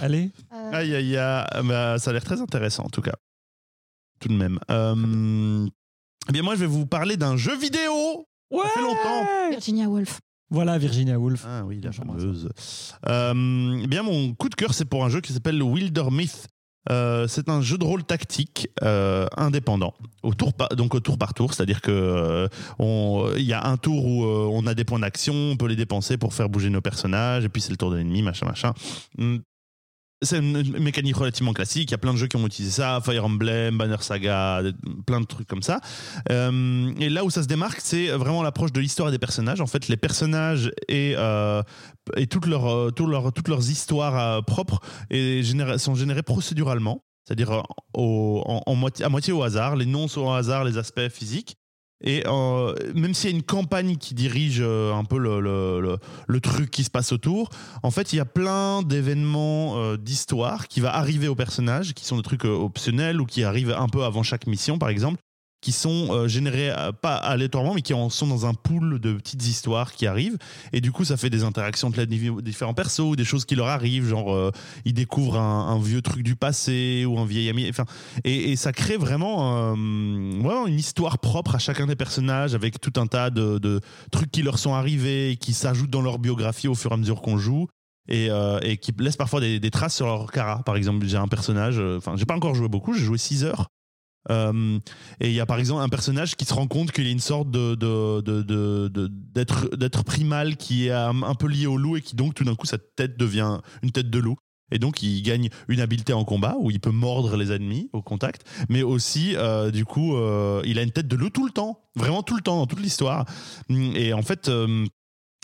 Allez. 0.02 0.30
Euh, 0.54 0.72
Aïe 0.74 0.96
aïe 0.96 1.18
aïe, 1.18 1.46
bah, 1.64 1.98
ça 1.98 2.10
a 2.12 2.14
l'air 2.14 2.24
très 2.24 2.42
intéressant 2.42 2.84
en 2.86 2.90
tout 2.90 3.02
cas. 3.02 3.16
Tout 4.20 4.28
de 4.30 4.34
même. 4.34 4.60
Euh, 4.70 5.66
eh 6.28 6.32
bien 6.32 6.42
moi 6.44 6.56
je 6.56 6.62
vais 6.62 6.66
vous 6.68 6.86
parler 6.86 7.18
d'un 7.18 7.38
jeu 7.38 7.58
vidéo. 7.58 8.26
Ouais 8.52 8.66
fait 8.74 8.82
longtemps. 8.82 9.26
Virginia 9.52 9.88
Woolf. 9.88 10.20
Voilà 10.52 10.78
Virginia 10.78 11.20
Woolf. 11.20 11.46
Ah 11.48 11.64
oui, 11.66 11.80
la 11.82 11.92
fameuse. 11.92 12.50
Euh, 13.08 13.80
eh 13.84 13.88
bien 13.88 14.04
mon 14.04 14.34
coup 14.34 14.50
de 14.50 14.56
cœur 14.56 14.74
c'est 14.74 14.86
pour 14.86 15.06
un 15.06 15.10
jeu 15.10 15.22
qui 15.22 15.32
s'appelle 15.34 15.62
Wilder 15.62 16.06
Myth. 16.12 16.48
Euh, 16.90 17.28
c'est 17.28 17.50
un 17.50 17.62
jeu 17.62 17.78
de 17.78 17.84
rôle 17.84 18.04
tactique 18.04 18.70
euh, 18.84 19.28
indépendant, 19.38 19.94
au 20.24 20.34
tour 20.34 20.54
par, 20.54 20.70
donc 20.70 20.96
au 20.96 21.02
tour 21.02 21.18
par 21.20 21.34
tour, 21.36 21.54
c'est-à-dire 21.54 21.82
que 21.82 21.92
euh, 21.92 22.48
on- 22.80 23.30
il 23.38 23.44
y 23.44 23.54
a 23.54 23.68
un 23.68 23.76
tour 23.78 24.06
où 24.08 24.24
euh, 24.24 24.50
on 24.52 24.66
a 24.66 24.74
des 24.74 24.86
points 24.86 24.98
d'action, 25.00 25.34
on 25.36 25.58
peut 25.58 25.68
les 25.68 25.76
dépenser 25.76 26.18
pour 26.18 26.34
faire 26.34 26.48
bouger 26.50 26.70
nos 26.70 26.82
personnages, 26.82 27.44
et 27.44 27.50
puis 27.50 27.62
c'est 27.62 27.70
le 27.72 27.78
tour 27.78 27.92
de 27.92 27.98
l'ennemi, 27.98 28.24
machin, 28.24 28.46
machin. 28.48 28.74
C'est 30.22 30.40
une 30.40 30.78
mécanique 30.80 31.16
relativement 31.16 31.54
classique. 31.54 31.90
Il 31.90 31.92
y 31.92 31.96
a 31.96 31.98
plein 31.98 32.12
de 32.12 32.18
jeux 32.18 32.28
qui 32.28 32.36
ont 32.36 32.46
utilisé 32.46 32.82
ça, 32.82 33.00
Fire 33.02 33.24
Emblem, 33.24 33.78
Banner 33.78 33.96
Saga, 34.02 34.62
plein 35.06 35.22
de 35.22 35.26
trucs 35.26 35.48
comme 35.48 35.62
ça. 35.62 35.80
Euh, 36.30 36.92
et 37.00 37.08
là 37.08 37.24
où 37.24 37.30
ça 37.30 37.42
se 37.42 37.48
démarque, 37.48 37.80
c'est 37.82 38.08
vraiment 38.10 38.44
l'approche 38.44 38.74
de 38.74 38.82
l'histoire 38.82 39.12
des 39.12 39.20
personnages. 39.20 39.62
En 39.62 39.68
fait, 39.68 39.88
les 39.88 39.96
personnages 39.96 40.74
et, 40.90 41.14
euh, 41.18 41.64
et 42.18 42.28
toutes, 42.28 42.48
leurs, 42.48 42.70
euh, 42.70 42.92
toutes, 42.92 43.10
leurs, 43.10 43.32
toutes 43.32 43.48
leurs 43.48 43.70
histoires 43.70 44.44
propres 44.44 44.82
et 45.10 45.42
sont 45.78 45.96
générées 45.96 46.24
procéduralement, 46.24 47.06
c'est-à-dire 47.26 47.64
en, 47.94 48.64
en 48.66 48.76
moitié, 48.76 49.06
à 49.06 49.10
moitié 49.10 49.32
au 49.32 49.42
hasard. 49.42 49.78
Les 49.78 49.86
noms 49.86 50.10
sont 50.10 50.22
au 50.22 50.32
hasard, 50.32 50.66
les 50.66 50.78
aspects 50.78 51.08
physiques. 51.10 51.59
Et 52.02 52.24
euh, 52.28 52.74
même 52.96 53.14
s'il 53.14 53.30
y 53.30 53.34
a 53.34 53.36
une 53.36 53.44
campagne 53.44 53.98
qui 53.98 54.14
dirige 54.14 54.62
euh, 54.62 54.94
un 54.94 55.04
peu 55.04 55.18
le, 55.18 55.40
le, 56.28 56.40
truc 56.40 56.72
qui 56.72 56.86
se 56.86 56.90
passe 56.90 57.12
autour, 57.12 57.50
en 57.84 57.92
fait, 57.92 58.14
il 58.14 58.18
y 58.18 58.20
a 58.20 58.26
plein 58.26 58.84
d'événements 58.84 59.78
euh, 59.78 59.98
d'histoire 59.98 60.68
qui 60.70 60.80
va 60.80 60.96
arriver 60.96 61.28
aux 61.28 61.36
personnages, 61.36 61.94
qui 61.94 62.06
sont 62.06 62.16
des 62.16 62.24
trucs 62.24 62.46
euh, 62.46 62.56
optionnels 62.56 63.20
ou 63.20 63.26
qui 63.26 63.44
arrivent 63.44 63.76
un 63.78 63.90
peu 63.90 64.04
avant 64.06 64.24
chaque 64.24 64.48
mission, 64.48 64.80
par 64.80 64.90
exemple, 64.90 65.20
qui 65.62 65.72
sont 65.72 66.08
euh, 66.12 66.28
générés 66.28 66.72
euh, 66.72 66.92
pas 66.92 67.16
aléatoirement, 67.16 67.74
mais 67.74 67.82
qui 67.82 67.94
en 67.94 68.10
sont 68.10 68.28
dans 68.28 68.46
un 68.46 68.54
pool 68.54 69.00
de 69.00 69.14
petites 69.14 69.46
histoires 69.46 69.92
qui 69.92 70.08
arrivent. 70.08 70.38
Et 70.72 70.82
du 70.82 70.92
coup, 70.92 71.04
ça 71.04 71.18
fait 71.18 71.30
des 71.30 71.44
interactions 71.44 71.90
entre 71.90 72.00
les 72.00 72.08
différents 72.42 72.74
persos, 72.74 73.16
des 73.18 73.26
choses 73.26 73.46
qui 73.46 73.56
leur 73.56 73.68
arrivent, 73.68 74.08
genre 74.08 74.34
euh, 74.34 74.52
ils 74.86 74.94
découvrent 74.94 75.38
un, 75.38 75.80
vieux 75.80 76.02
truc 76.02 76.24
du 76.24 76.36
passé 76.36 77.06
ou 77.06 77.20
un 77.20 77.26
vieil 77.26 77.50
ami. 77.50 77.68
Enfin, 77.70 77.86
et, 78.24 78.56
ça 78.56 78.74
crée 78.74 78.98
vraiment, 78.98 79.74
une 79.74 80.80
histoire 80.80 81.20
propre 81.20 81.56
à 81.56 81.60
chacun 81.60 81.88
des 81.88 81.96
personnages, 81.96 82.54
avec 82.54 82.80
tout 82.82 82.94
un 83.00 83.08
tas 83.08 83.30
de, 83.30 83.80
trucs 84.12 84.32
qui 84.32 84.42
leur 84.42 84.60
sont 84.60 84.74
arrivés, 84.74 85.38
qui 85.40 85.54
s'ajoutent 85.54 85.90
dans 85.90 86.02
leur 86.02 86.20
biographie 86.20 86.68
au 86.68 86.76
fur 86.76 86.92
et 86.92 86.94
à 86.96 86.98
mesure 86.98 87.22
qu'on 87.22 87.38
joue. 87.38 87.68
Et, 88.12 88.30
et 88.64 88.78
qui 88.78 88.92
laissent 88.98 89.18
parfois 89.18 89.40
des, 89.40 89.72
traces 89.72 89.96
sur 89.96 90.08
leur 90.08 90.32
cara. 90.32 90.64
Par 90.64 90.76
exemple, 90.76 91.06
j'ai 91.06 91.18
un 91.18 91.28
personnage, 91.28 91.80
enfin, 91.80 92.16
j'ai 92.18 92.26
pas 92.26 92.36
encore 92.36 92.56
joué 92.56 92.68
beaucoup, 92.68 92.94
j'ai 92.94 93.06
joué 93.06 93.18
6 93.18 93.46
heures. 93.46 93.70
Euh, 94.30 94.80
et 95.20 95.30
il 95.30 95.34
y 95.34 95.40
a 95.40 95.46
par 95.46 95.60
exemple 95.60 95.82
un 95.82 95.90
personnage 95.90 96.36
qui 96.36 96.46
se 96.46 96.54
rend 96.54 96.68
compte 96.68 96.92
qu'il 96.92 97.08
est 97.08 97.12
une 97.12 97.20
sorte 97.20 97.50
de, 97.50 97.76
d'être, 99.76 100.04
primal 100.04 100.58
qui 100.58 100.88
est 100.88 100.92
un, 100.92 101.36
peu 101.36 101.48
lié 101.48 101.68
au 101.68 101.78
loup 101.78 101.98
et 101.98 102.02
qui 102.02 102.16
donc 102.16 102.34
tout 102.34 102.44
d'un 102.44 102.56
coup 102.56 102.66
sa 102.66 102.78
tête 102.78 103.18
devient 103.18 103.60
une 103.82 103.92
tête 103.92 104.10
de 104.10 104.20
loup. 104.20 104.38
Et 104.72 104.78
donc 104.78 105.02
il 105.02 105.24
gagne 105.24 105.50
une 105.68 105.80
habileté 105.80 106.14
en 106.14 106.24
combat 106.24 106.56
où 106.60 106.70
il 106.70 106.80
peut 106.80 106.92
mordre 106.92 107.38
les 107.38 107.52
ennemis 107.52 107.90
au 107.92 108.04
contact, 108.04 108.44
mais 108.70 108.84
aussi 108.84 109.36
euh, 109.36 109.72
du 109.72 109.84
coup 109.84 110.16
euh, 110.16 110.62
il 110.64 110.78
a 110.78 110.84
une 110.84 110.92
tête 110.92 111.08
de 111.08 111.16
loup 111.16 111.32
tout 111.32 111.46
le 111.46 111.52
temps, 111.52 111.82
vraiment 111.96 112.22
tout 112.22 112.36
le 112.36 112.42
temps 112.42 112.58
dans 112.58 112.68
toute 112.68 112.82
l'histoire. 112.82 113.26
Et 113.70 114.14
en 114.14 114.22
fait 114.22 114.52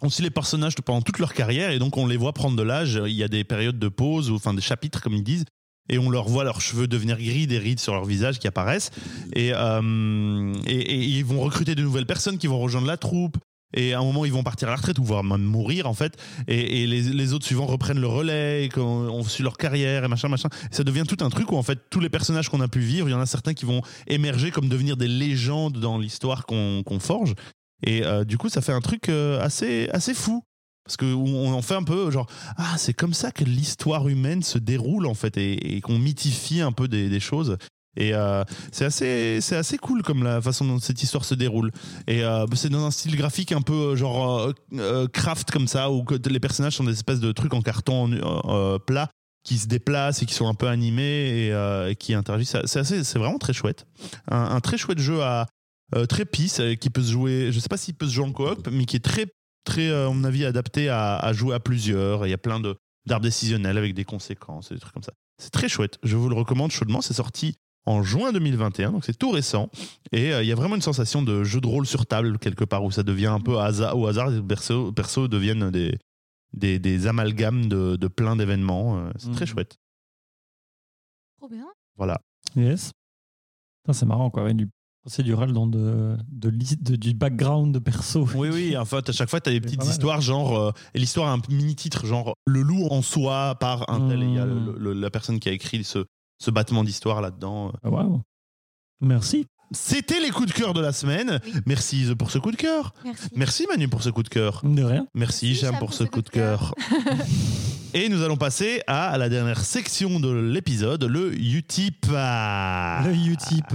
on 0.02 0.10
suit 0.10 0.24
les 0.24 0.30
personnages 0.30 0.76
pendant 0.76 1.02
toute 1.02 1.20
leur 1.20 1.34
carrière 1.34 1.72
et 1.72 1.80
donc 1.80 1.98
on 1.98 2.06
les 2.06 2.18
voit 2.18 2.34
prendre 2.34 2.56
de 2.56 2.62
l'âge. 2.62 3.02
Il 3.06 3.14
y 3.14 3.24
a 3.24 3.28
des 3.28 3.44
périodes 3.44 3.80
de 3.80 3.88
pause 3.88 4.30
ou 4.30 4.36
enfin 4.36 4.54
des 4.54 4.62
chapitres 4.62 5.02
comme 5.02 5.14
ils 5.14 5.24
disent 5.24 5.46
et 5.90 5.98
on 5.98 6.10
leur 6.10 6.28
voit 6.28 6.44
leurs 6.44 6.62
cheveux 6.62 6.88
devenir 6.88 7.18
gris, 7.18 7.48
des 7.48 7.60
rides 7.60 7.80
sur 7.80 7.94
leur 7.94 8.06
visage 8.06 8.40
qui 8.40 8.48
apparaissent 8.48 8.92
et, 9.34 9.52
euh, 9.54 10.54
et, 10.66 10.80
et 10.80 10.98
ils 10.98 11.26
vont 11.26 11.42
recruter 11.42 11.76
de 11.76 11.82
nouvelles 11.82 12.06
personnes 12.06 12.38
qui 12.38 12.48
vont 12.48 12.60
rejoindre 12.60 12.88
la 12.88 12.98
troupe. 12.98 13.38
Et 13.78 13.94
à 13.94 14.00
un 14.00 14.04
moment, 14.04 14.24
ils 14.24 14.32
vont 14.32 14.44
partir 14.44 14.70
à 14.70 14.72
la 14.72 14.78
retraite 14.78 15.00
ou 15.00 15.04
voire 15.04 15.24
même 15.24 15.42
mourir, 15.42 15.86
en 15.88 15.94
fait. 15.94 16.16
Et, 16.48 16.88
les, 16.88 17.02
les 17.02 17.34
autres 17.34 17.46
suivants 17.46 17.66
reprennent 17.66 18.00
le 18.00 18.08
relais, 18.08 18.66
et 18.66 18.80
on 18.80 19.22
suit 19.24 19.44
leur 19.44 19.58
carrière 19.58 20.06
et 20.06 20.08
machin, 20.08 20.30
machin. 20.30 20.48
Ça 20.72 20.86
devient 20.86 21.04
tout 21.06 21.18
un 21.26 21.30
truc 21.30 21.52
où, 21.52 21.58
en 21.58 21.64
fait, 21.64 21.80
tous 21.90 22.00
les 22.00 22.10
personnages 22.10 22.48
qu'on 22.48 22.62
a 22.62 22.70
pu 22.70 22.80
vivre, 22.80 23.10
il 23.10 23.12
y 23.12 23.16
en 23.16 23.20
a 23.20 23.26
certains 23.26 23.54
qui 23.54 23.66
vont 23.66 23.82
émerger 24.08 24.52
comme 24.52 24.70
devenir 24.70 24.96
des 24.96 25.10
légendes 25.10 25.78
dans 25.78 25.98
l'histoire 25.98 26.46
qu'on 26.46 26.84
qu'on 26.86 27.00
forge. 27.00 27.34
Et 27.86 28.06
euh, 28.06 28.24
du 28.24 28.38
coup, 28.38 28.50
ça 28.50 28.62
fait 28.62 28.72
un 28.72 28.82
truc 28.82 29.10
euh, 29.10 29.42
assez, 29.42 29.90
assez 29.90 30.14
fou. 30.14 30.44
Parce 30.86 30.98
qu'on 30.98 31.52
en 31.52 31.62
fait 31.64 31.74
un 31.74 31.84
peu 31.84 32.12
genre, 32.12 32.28
ah, 32.58 32.76
c'est 32.78 32.94
comme 32.94 33.14
ça 33.14 33.32
que 33.32 33.44
l'histoire 33.44 34.08
humaine 34.08 34.44
se 34.44 34.60
déroule, 34.60 35.08
en 35.08 35.16
fait, 35.16 35.36
et, 35.38 35.82
qu'on 35.82 35.98
mythifie 35.98 36.62
un 36.62 36.72
peu 36.72 36.88
des, 36.88 37.20
choses. 37.20 37.58
Et 37.98 38.14
euh, 38.14 38.44
c'est 38.72 38.86
assez, 38.86 39.40
c'est 39.42 39.56
assez 39.56 39.78
cool 39.78 40.04
comme 40.04 40.24
la 40.24 40.42
façon 40.42 40.66
dont 40.66 40.80
cette 40.80 41.02
histoire 41.02 41.26
se 41.26 41.34
déroule. 41.34 41.72
Et 42.08 42.24
euh, 42.24 42.46
c'est 42.54 42.70
dans 42.70 42.86
un 42.86 42.92
style 42.92 43.16
graphique 43.16 43.52
un 43.52 43.62
peu 43.62 43.74
euh, 43.74 43.96
genre 43.96 44.54
craft 45.12 45.50
comme 45.50 45.68
ça, 45.68 45.90
où 45.92 46.06
les 46.30 46.40
personnages 46.40 46.76
sont 46.76 46.84
des 46.84 46.92
espèces 46.92 47.20
de 47.20 47.32
trucs 47.32 47.54
en 47.54 47.62
carton 47.62 48.12
plat 48.86 49.10
qui 49.44 49.58
se 49.58 49.68
déplacent 49.68 50.22
et 50.24 50.26
qui 50.26 50.34
sont 50.34 50.48
un 50.48 50.56
peu 50.56 50.68
animés 50.68 51.52
et, 51.88 51.96
qui 51.96 52.14
interagissent. 52.14 52.58
C'est 52.66 52.80
assez- 52.80 53.04
c'est 53.04 53.20
vraiment 53.20 53.40
très 53.40 53.54
chouette. 53.54 53.88
Un, 54.30 54.60
très 54.60 54.78
chouette 54.78 55.00
jeu 55.00 55.24
à 55.24 55.48
très 56.10 56.26
qui 56.26 56.90
peut 56.92 57.02
se 57.02 57.12
jouer. 57.12 57.52
Je 57.52 57.60
sais 57.60 57.70
pas 57.70 57.78
s'il 57.78 57.96
peut 57.96 58.08
se 58.08 58.14
jouer 58.14 58.26
en 58.26 58.32
coop, 58.32 58.68
mais 58.72 58.86
qui 58.86 58.98
est 58.98 59.04
très, 59.06 59.28
très, 59.66 59.90
euh, 59.90 60.08
à 60.08 60.14
mon 60.14 60.24
avis, 60.24 60.46
adapté 60.46 60.88
à, 60.90 61.18
à 61.18 61.34
jouer 61.34 61.54
à 61.56 61.60
plusieurs. 61.60 62.26
Il 62.26 62.30
y 62.30 62.34
a 62.34 62.38
plein 62.38 62.60
de 62.60 62.76
d'arbres 63.06 63.24
décisionnels 63.26 63.78
avec 63.78 63.94
des 63.94 64.04
conséquences 64.06 64.72
et 64.72 64.76
des 64.76 64.80
trucs 64.80 64.94
comme 64.94 65.04
ça. 65.04 65.14
C'est 65.38 65.52
très 65.52 65.68
chouette. 65.70 66.00
Je 66.02 66.16
vous 66.18 66.28
le 66.30 66.36
recommande 66.36 66.72
chaudement. 66.72 67.02
C'est 67.02 67.14
sorti 67.14 67.56
en 67.86 68.02
juin 68.02 68.32
2021, 68.32 68.94
donc 68.94 69.06
c'est 69.06 69.14
tout 69.18 69.30
récent. 69.30 69.70
Et 70.12 70.34
euh, 70.34 70.42
il 70.42 70.48
y 70.48 70.52
a 70.52 70.56
vraiment 70.56 70.74
une 70.76 70.82
sensation 70.82 71.22
de 71.22 71.44
jeu 71.44 71.62
de 71.62 71.68
rôle 71.68 71.86
sur 71.86 72.08
table 72.08 72.40
quelque 72.40 72.64
part 72.64 72.84
où 72.84 72.90
ça 72.90 73.04
devient 73.04 73.28
un 73.28 73.40
peu 73.42 73.60
hasard, 73.60 73.96
au 73.96 74.08
hasard. 74.08 74.30
Les 74.32 74.42
persos, 74.42 74.92
persos 74.96 75.30
deviennent 75.30 75.70
des, 75.70 76.00
des, 76.54 76.80
des 76.80 77.06
amalgames 77.06 77.68
de, 77.68 77.96
de 77.96 78.08
plein 78.08 78.36
d'événements. 78.36 78.98
Euh, 78.98 79.12
C'est 79.20 79.32
très 79.34 79.46
Mhm. 79.46 79.52
chouette. 79.52 79.76
Trop 81.38 81.50
bien. 81.50 81.68
Voilà. 81.96 82.20
Yes. 82.56 82.92
C'est 83.92 84.06
marrant, 84.08 84.32
quoi. 84.32 84.52
du 84.54 84.68
procédural 85.06 85.54
dans 85.54 85.68
de, 85.68 86.18
de, 86.32 86.50
de- 86.50 86.96
du 86.96 87.14
background 87.14 87.72
de 87.74 87.78
perso. 87.80 88.28
Oui, 88.34 88.50
oui, 88.52 88.76
en 88.78 88.86
fait, 88.86 89.08
à 89.08 89.12
chaque 89.12 89.30
fois, 89.30 89.40
tu 89.40 89.50
as 89.50 89.54
des 89.54 89.62
petites 89.62 89.80
mal. 89.84 89.90
histoires, 89.90 90.20
genre, 90.22 90.58
euh, 90.58 90.72
et 90.96 91.00
l'histoire 91.00 91.30
a 91.30 91.34
un 91.34 91.42
mini-titre, 91.48 92.08
genre, 92.08 92.34
le 92.48 92.62
loup 92.62 92.88
en 92.90 93.04
soi 93.04 93.56
par 93.60 93.88
un 93.90 94.10
tel, 94.10 94.24
et 94.24 94.26
il 94.26 94.34
y 94.34 94.40
a 94.40 94.46
le- 94.46 94.56
Mm. 94.56 94.76
le- 94.80 94.94
la 94.94 95.10
personne 95.12 95.40
qui 95.40 95.48
a 95.48 95.52
écrit 95.52 95.84
ce, 95.84 96.06
ce 96.40 96.50
battement 96.50 96.84
d'histoire 96.84 97.22
là-dedans. 97.22 97.72
Ah, 97.84 97.90
Waouh. 97.92 98.22
Merci. 99.02 99.46
C'était 99.72 100.20
les 100.20 100.30
coups 100.32 100.48
de 100.48 100.54
cœur 100.54 100.74
de 100.74 100.82
la 100.82 100.92
semaine. 100.92 101.40
Oui. 101.46 101.52
Merci 101.68 102.02
Ise 102.02 102.16
pour 102.18 102.32
ce 102.32 102.40
coup 102.40 102.52
de 102.52 102.56
cœur. 102.56 102.94
Merci. 103.04 103.28
Merci 103.36 103.66
Manu 103.70 103.88
pour 103.88 104.02
ce 104.04 104.10
coup 104.10 104.24
de 104.24 104.30
cœur. 104.30 104.62
De 104.64 104.84
rien. 104.84 105.08
Merci 105.14 105.46
Merci, 105.48 105.66
Hicham, 105.66 105.78
pour 105.80 105.94
ce 105.94 106.04
coup 106.04 106.22
de 106.22 106.30
cœur. 106.30 106.74
cœur. 106.90 107.06
Et 107.94 108.10
nous 108.10 108.22
allons 108.24 108.38
passer 108.38 108.82
à 108.88 109.18
la 109.18 109.30
dernière 109.30 109.60
section 109.60 110.20
de 110.20 110.32
l'épisode, 110.32 111.04
le 111.04 111.34
Utip. 111.40 112.06
Le 112.10 113.14
Utip. 113.14 113.66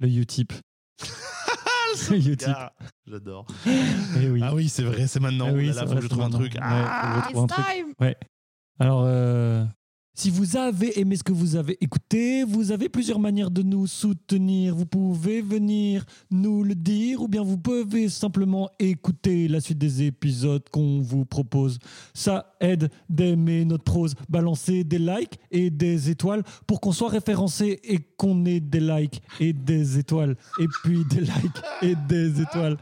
Le 0.00 0.08
Utip. 0.08 0.52
Le 2.10 2.16
Utip. 2.16 2.48
Ah, 2.48 2.72
J'adore. 3.06 3.46
Eh 3.66 4.28
oui. 4.30 4.40
Ah 4.42 4.54
oui, 4.54 4.68
c'est 4.68 4.82
vrai, 4.82 5.06
c'est 5.06 5.20
maintenant. 5.20 5.46
Ah 5.48 5.52
oui, 5.52 5.66
là 5.72 5.86
faut 5.86 5.94
que 5.94 5.96
je 5.96 6.02
c'est 6.02 6.08
trouve 6.08 6.22
un 6.22 6.30
truc. 6.30 6.54
Ouais, 6.54 6.60
Ah, 6.62 7.12
faut 7.14 7.20
que 7.20 7.26
je 7.28 7.32
trouve 7.32 7.42
un 7.42 7.46
It's 7.46 7.54
truc. 7.54 7.66
time. 7.98 8.14
Alors, 8.80 9.02
euh, 9.06 9.64
si 10.18 10.30
vous 10.30 10.56
avez 10.56 10.98
aimé 10.98 11.14
ce 11.14 11.22
que 11.22 11.30
vous 11.30 11.54
avez 11.54 11.78
écouté, 11.80 12.42
vous 12.42 12.72
avez 12.72 12.88
plusieurs 12.88 13.20
manières 13.20 13.52
de 13.52 13.62
nous 13.62 13.86
soutenir. 13.86 14.74
Vous 14.74 14.84
pouvez 14.84 15.40
venir 15.40 16.04
nous 16.32 16.64
le 16.64 16.74
dire 16.74 17.22
ou 17.22 17.28
bien 17.28 17.44
vous 17.44 17.56
pouvez 17.56 18.08
simplement 18.08 18.68
écouter 18.80 19.46
la 19.46 19.60
suite 19.60 19.78
des 19.78 20.02
épisodes 20.02 20.68
qu'on 20.72 21.00
vous 21.02 21.24
propose. 21.24 21.78
Ça 22.14 22.52
aide 22.58 22.90
d'aimer 23.08 23.64
notre 23.64 23.84
prose, 23.84 24.16
balancer 24.28 24.82
des 24.82 24.98
likes 24.98 25.38
et 25.52 25.70
des 25.70 26.10
étoiles 26.10 26.42
pour 26.66 26.80
qu'on 26.80 26.90
soit 26.90 27.10
référencé 27.10 27.78
et 27.84 28.00
qu'on 28.16 28.44
ait 28.44 28.58
des 28.58 28.80
likes 28.80 29.22
et 29.38 29.52
des 29.52 30.00
étoiles 30.00 30.36
et 30.58 30.66
puis 30.82 31.04
des 31.08 31.20
likes 31.20 31.62
et 31.80 31.94
des 32.08 32.40
étoiles. 32.40 32.76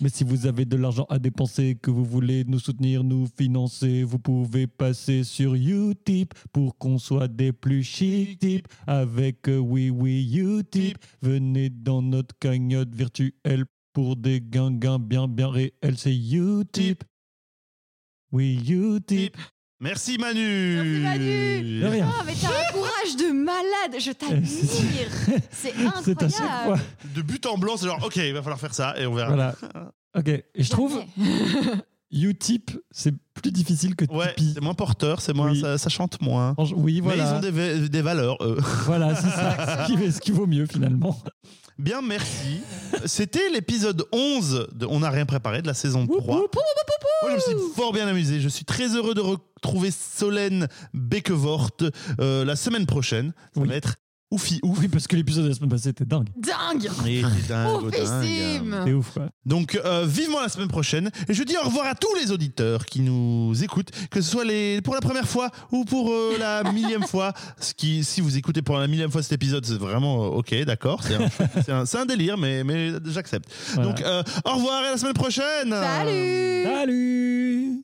Mais 0.00 0.10
si 0.10 0.22
vous 0.22 0.46
avez 0.46 0.64
de 0.64 0.76
l'argent 0.76 1.06
à 1.08 1.18
dépenser, 1.18 1.74
que 1.74 1.90
vous 1.90 2.04
voulez 2.04 2.44
nous 2.44 2.60
soutenir, 2.60 3.02
nous 3.02 3.26
financer, 3.36 4.04
vous 4.04 4.20
pouvez 4.20 4.68
passer 4.68 5.24
sur 5.24 5.54
Utip 5.54 6.34
pour 6.52 6.78
qu'on 6.78 6.98
soit 6.98 7.26
des 7.26 7.52
plus 7.52 7.82
chic 7.82 8.64
avec 8.86 9.48
euh, 9.48 9.58
Oui 9.58 9.90
Oui 9.90 10.38
Utip. 10.38 10.98
Venez 11.20 11.68
dans 11.68 12.00
notre 12.00 12.36
cagnotte 12.38 12.94
virtuelle 12.94 13.64
pour 13.92 14.14
des 14.14 14.40
gains 14.40 14.70
bien 14.70 15.26
bien 15.26 15.48
réels. 15.48 15.96
C'est 15.96 16.14
Utip. 16.16 17.02
Oui 18.30 18.62
Utip. 18.70 19.36
Merci 19.80 20.18
Manu. 20.18 21.00
Merci, 21.02 21.20
Manu. 21.20 21.80
De 21.80 21.86
rien. 21.86 22.08
Oh, 22.10 22.22
mais 22.26 22.32
t'as 22.40 22.48
un 22.48 22.72
courage 22.72 23.16
de 23.16 23.32
malade, 23.32 24.00
je 24.00 24.10
t'admire. 24.12 25.40
C'est 25.52 25.72
incroyable. 25.76 26.80
De 27.14 27.22
but 27.22 27.46
en 27.46 27.56
blanc, 27.58 27.76
c'est 27.76 27.86
genre, 27.86 28.02
ok, 28.04 28.16
il 28.16 28.32
va 28.32 28.42
falloir 28.42 28.58
faire 28.58 28.74
ça 28.74 28.94
et 28.98 29.06
on 29.06 29.14
verra. 29.14 29.28
Voilà. 29.28 29.54
Ok. 30.16 30.28
Et 30.28 30.44
je 30.62 30.70
trouve. 30.70 31.00
Utip, 32.10 32.70
c'est 32.90 33.14
plus 33.34 33.52
difficile 33.52 33.94
que 33.94 34.06
Ouais, 34.06 34.32
Tipeee. 34.34 34.52
c'est 34.54 34.62
moins 34.62 34.72
porteur, 34.72 35.20
c'est 35.20 35.34
moins, 35.34 35.50
Oui. 35.50 35.60
ça, 35.60 35.76
ça 35.76 35.90
chante 35.90 36.20
moins. 36.22 36.54
Oui, 36.58 36.66
Mais 36.76 36.92
ils 36.94 37.02
voilà. 37.02 37.36
ont 37.36 37.40
des, 37.40 37.88
des 37.90 38.02
valeurs, 38.02 38.38
eux. 38.42 38.56
Voilà, 38.86 39.14
c'est 39.14 39.28
ça. 39.28 39.86
ce, 39.86 39.92
qui, 39.92 40.12
ce 40.12 40.18
qui 40.20 40.30
vaut 40.30 40.46
mieux 40.46 40.64
finalement. 40.66 41.20
Bien, 41.78 42.02
merci. 42.02 42.60
C'était 43.06 43.48
l'épisode 43.50 44.04
11 44.12 44.68
de 44.74 44.86
On 44.86 45.00
n'a 45.00 45.10
rien 45.10 45.26
préparé 45.26 45.62
de 45.62 45.66
la 45.68 45.74
saison 45.74 46.06
3. 46.06 46.36
Moi, 46.36 46.48
je 47.30 47.34
me 47.34 47.38
suis 47.40 47.74
fort 47.76 47.92
bien 47.92 48.08
amusé. 48.08 48.40
Je 48.40 48.48
suis 48.48 48.64
très 48.64 48.88
heureux 48.96 49.14
de 49.14 49.20
retrouver 49.20 49.90
Solène 49.92 50.66
Beckevort 50.92 51.70
euh, 52.20 52.44
la 52.44 52.56
semaine 52.56 52.86
prochaine. 52.86 53.32
Ça 53.54 53.60
Oui. 53.60 53.68
va 53.68 53.76
être 53.76 53.94
oufi 54.30 54.60
ouf. 54.62 54.78
Oui, 54.78 54.88
parce 54.88 55.06
que 55.06 55.16
l'épisode 55.16 55.44
de 55.44 55.48
la 55.48 55.54
semaine 55.54 55.70
passée 55.70 55.90
était 55.90 56.04
dingue. 56.04 56.28
Dingue. 56.36 56.90
Et 57.06 57.22
c'est 57.22 57.48
dingue, 57.48 57.82
Oufissime. 57.84 58.70
dingue. 58.70 58.82
C'est 58.86 58.92
ouf, 58.92 59.10
quoi. 59.12 59.28
Donc, 59.44 59.74
euh, 59.84 60.04
vivement 60.06 60.40
la 60.40 60.48
semaine 60.48 60.68
prochaine. 60.68 61.10
Et 61.28 61.34
je 61.34 61.42
dis 61.42 61.56
au 61.56 61.64
revoir 61.66 61.86
à 61.86 61.94
tous 61.94 62.14
les 62.14 62.30
auditeurs 62.30 62.86
qui 62.86 63.00
nous 63.00 63.52
écoutent, 63.62 63.90
que 64.10 64.20
ce 64.20 64.30
soit 64.30 64.44
les, 64.44 64.80
pour 64.82 64.94
la 64.94 65.00
première 65.00 65.26
fois 65.26 65.50
ou 65.72 65.84
pour 65.84 66.10
euh, 66.10 66.36
la 66.38 66.62
millième 66.72 67.04
fois. 67.04 67.32
Ce 67.60 67.74
qui, 67.74 68.04
si 68.04 68.20
vous 68.20 68.36
écoutez 68.36 68.62
pour 68.62 68.78
la 68.78 68.86
millième 68.86 69.10
fois 69.10 69.22
cet 69.22 69.32
épisode, 69.32 69.64
c'est 69.64 69.78
vraiment 69.78 70.24
euh, 70.24 70.38
ok, 70.38 70.54
d'accord. 70.64 71.02
C'est 71.64 71.98
un, 71.98 72.06
délire, 72.06 72.36
mais, 72.38 72.64
mais 72.64 72.92
j'accepte. 73.06 73.48
Voilà. 73.74 73.88
Donc, 73.90 74.00
euh, 74.02 74.22
au 74.44 74.54
revoir 74.54 74.84
et 74.84 74.88
à 74.88 74.90
la 74.92 74.96
semaine 74.96 75.14
prochaine. 75.14 75.70
Salut. 75.70 76.64
Salut 76.64 77.82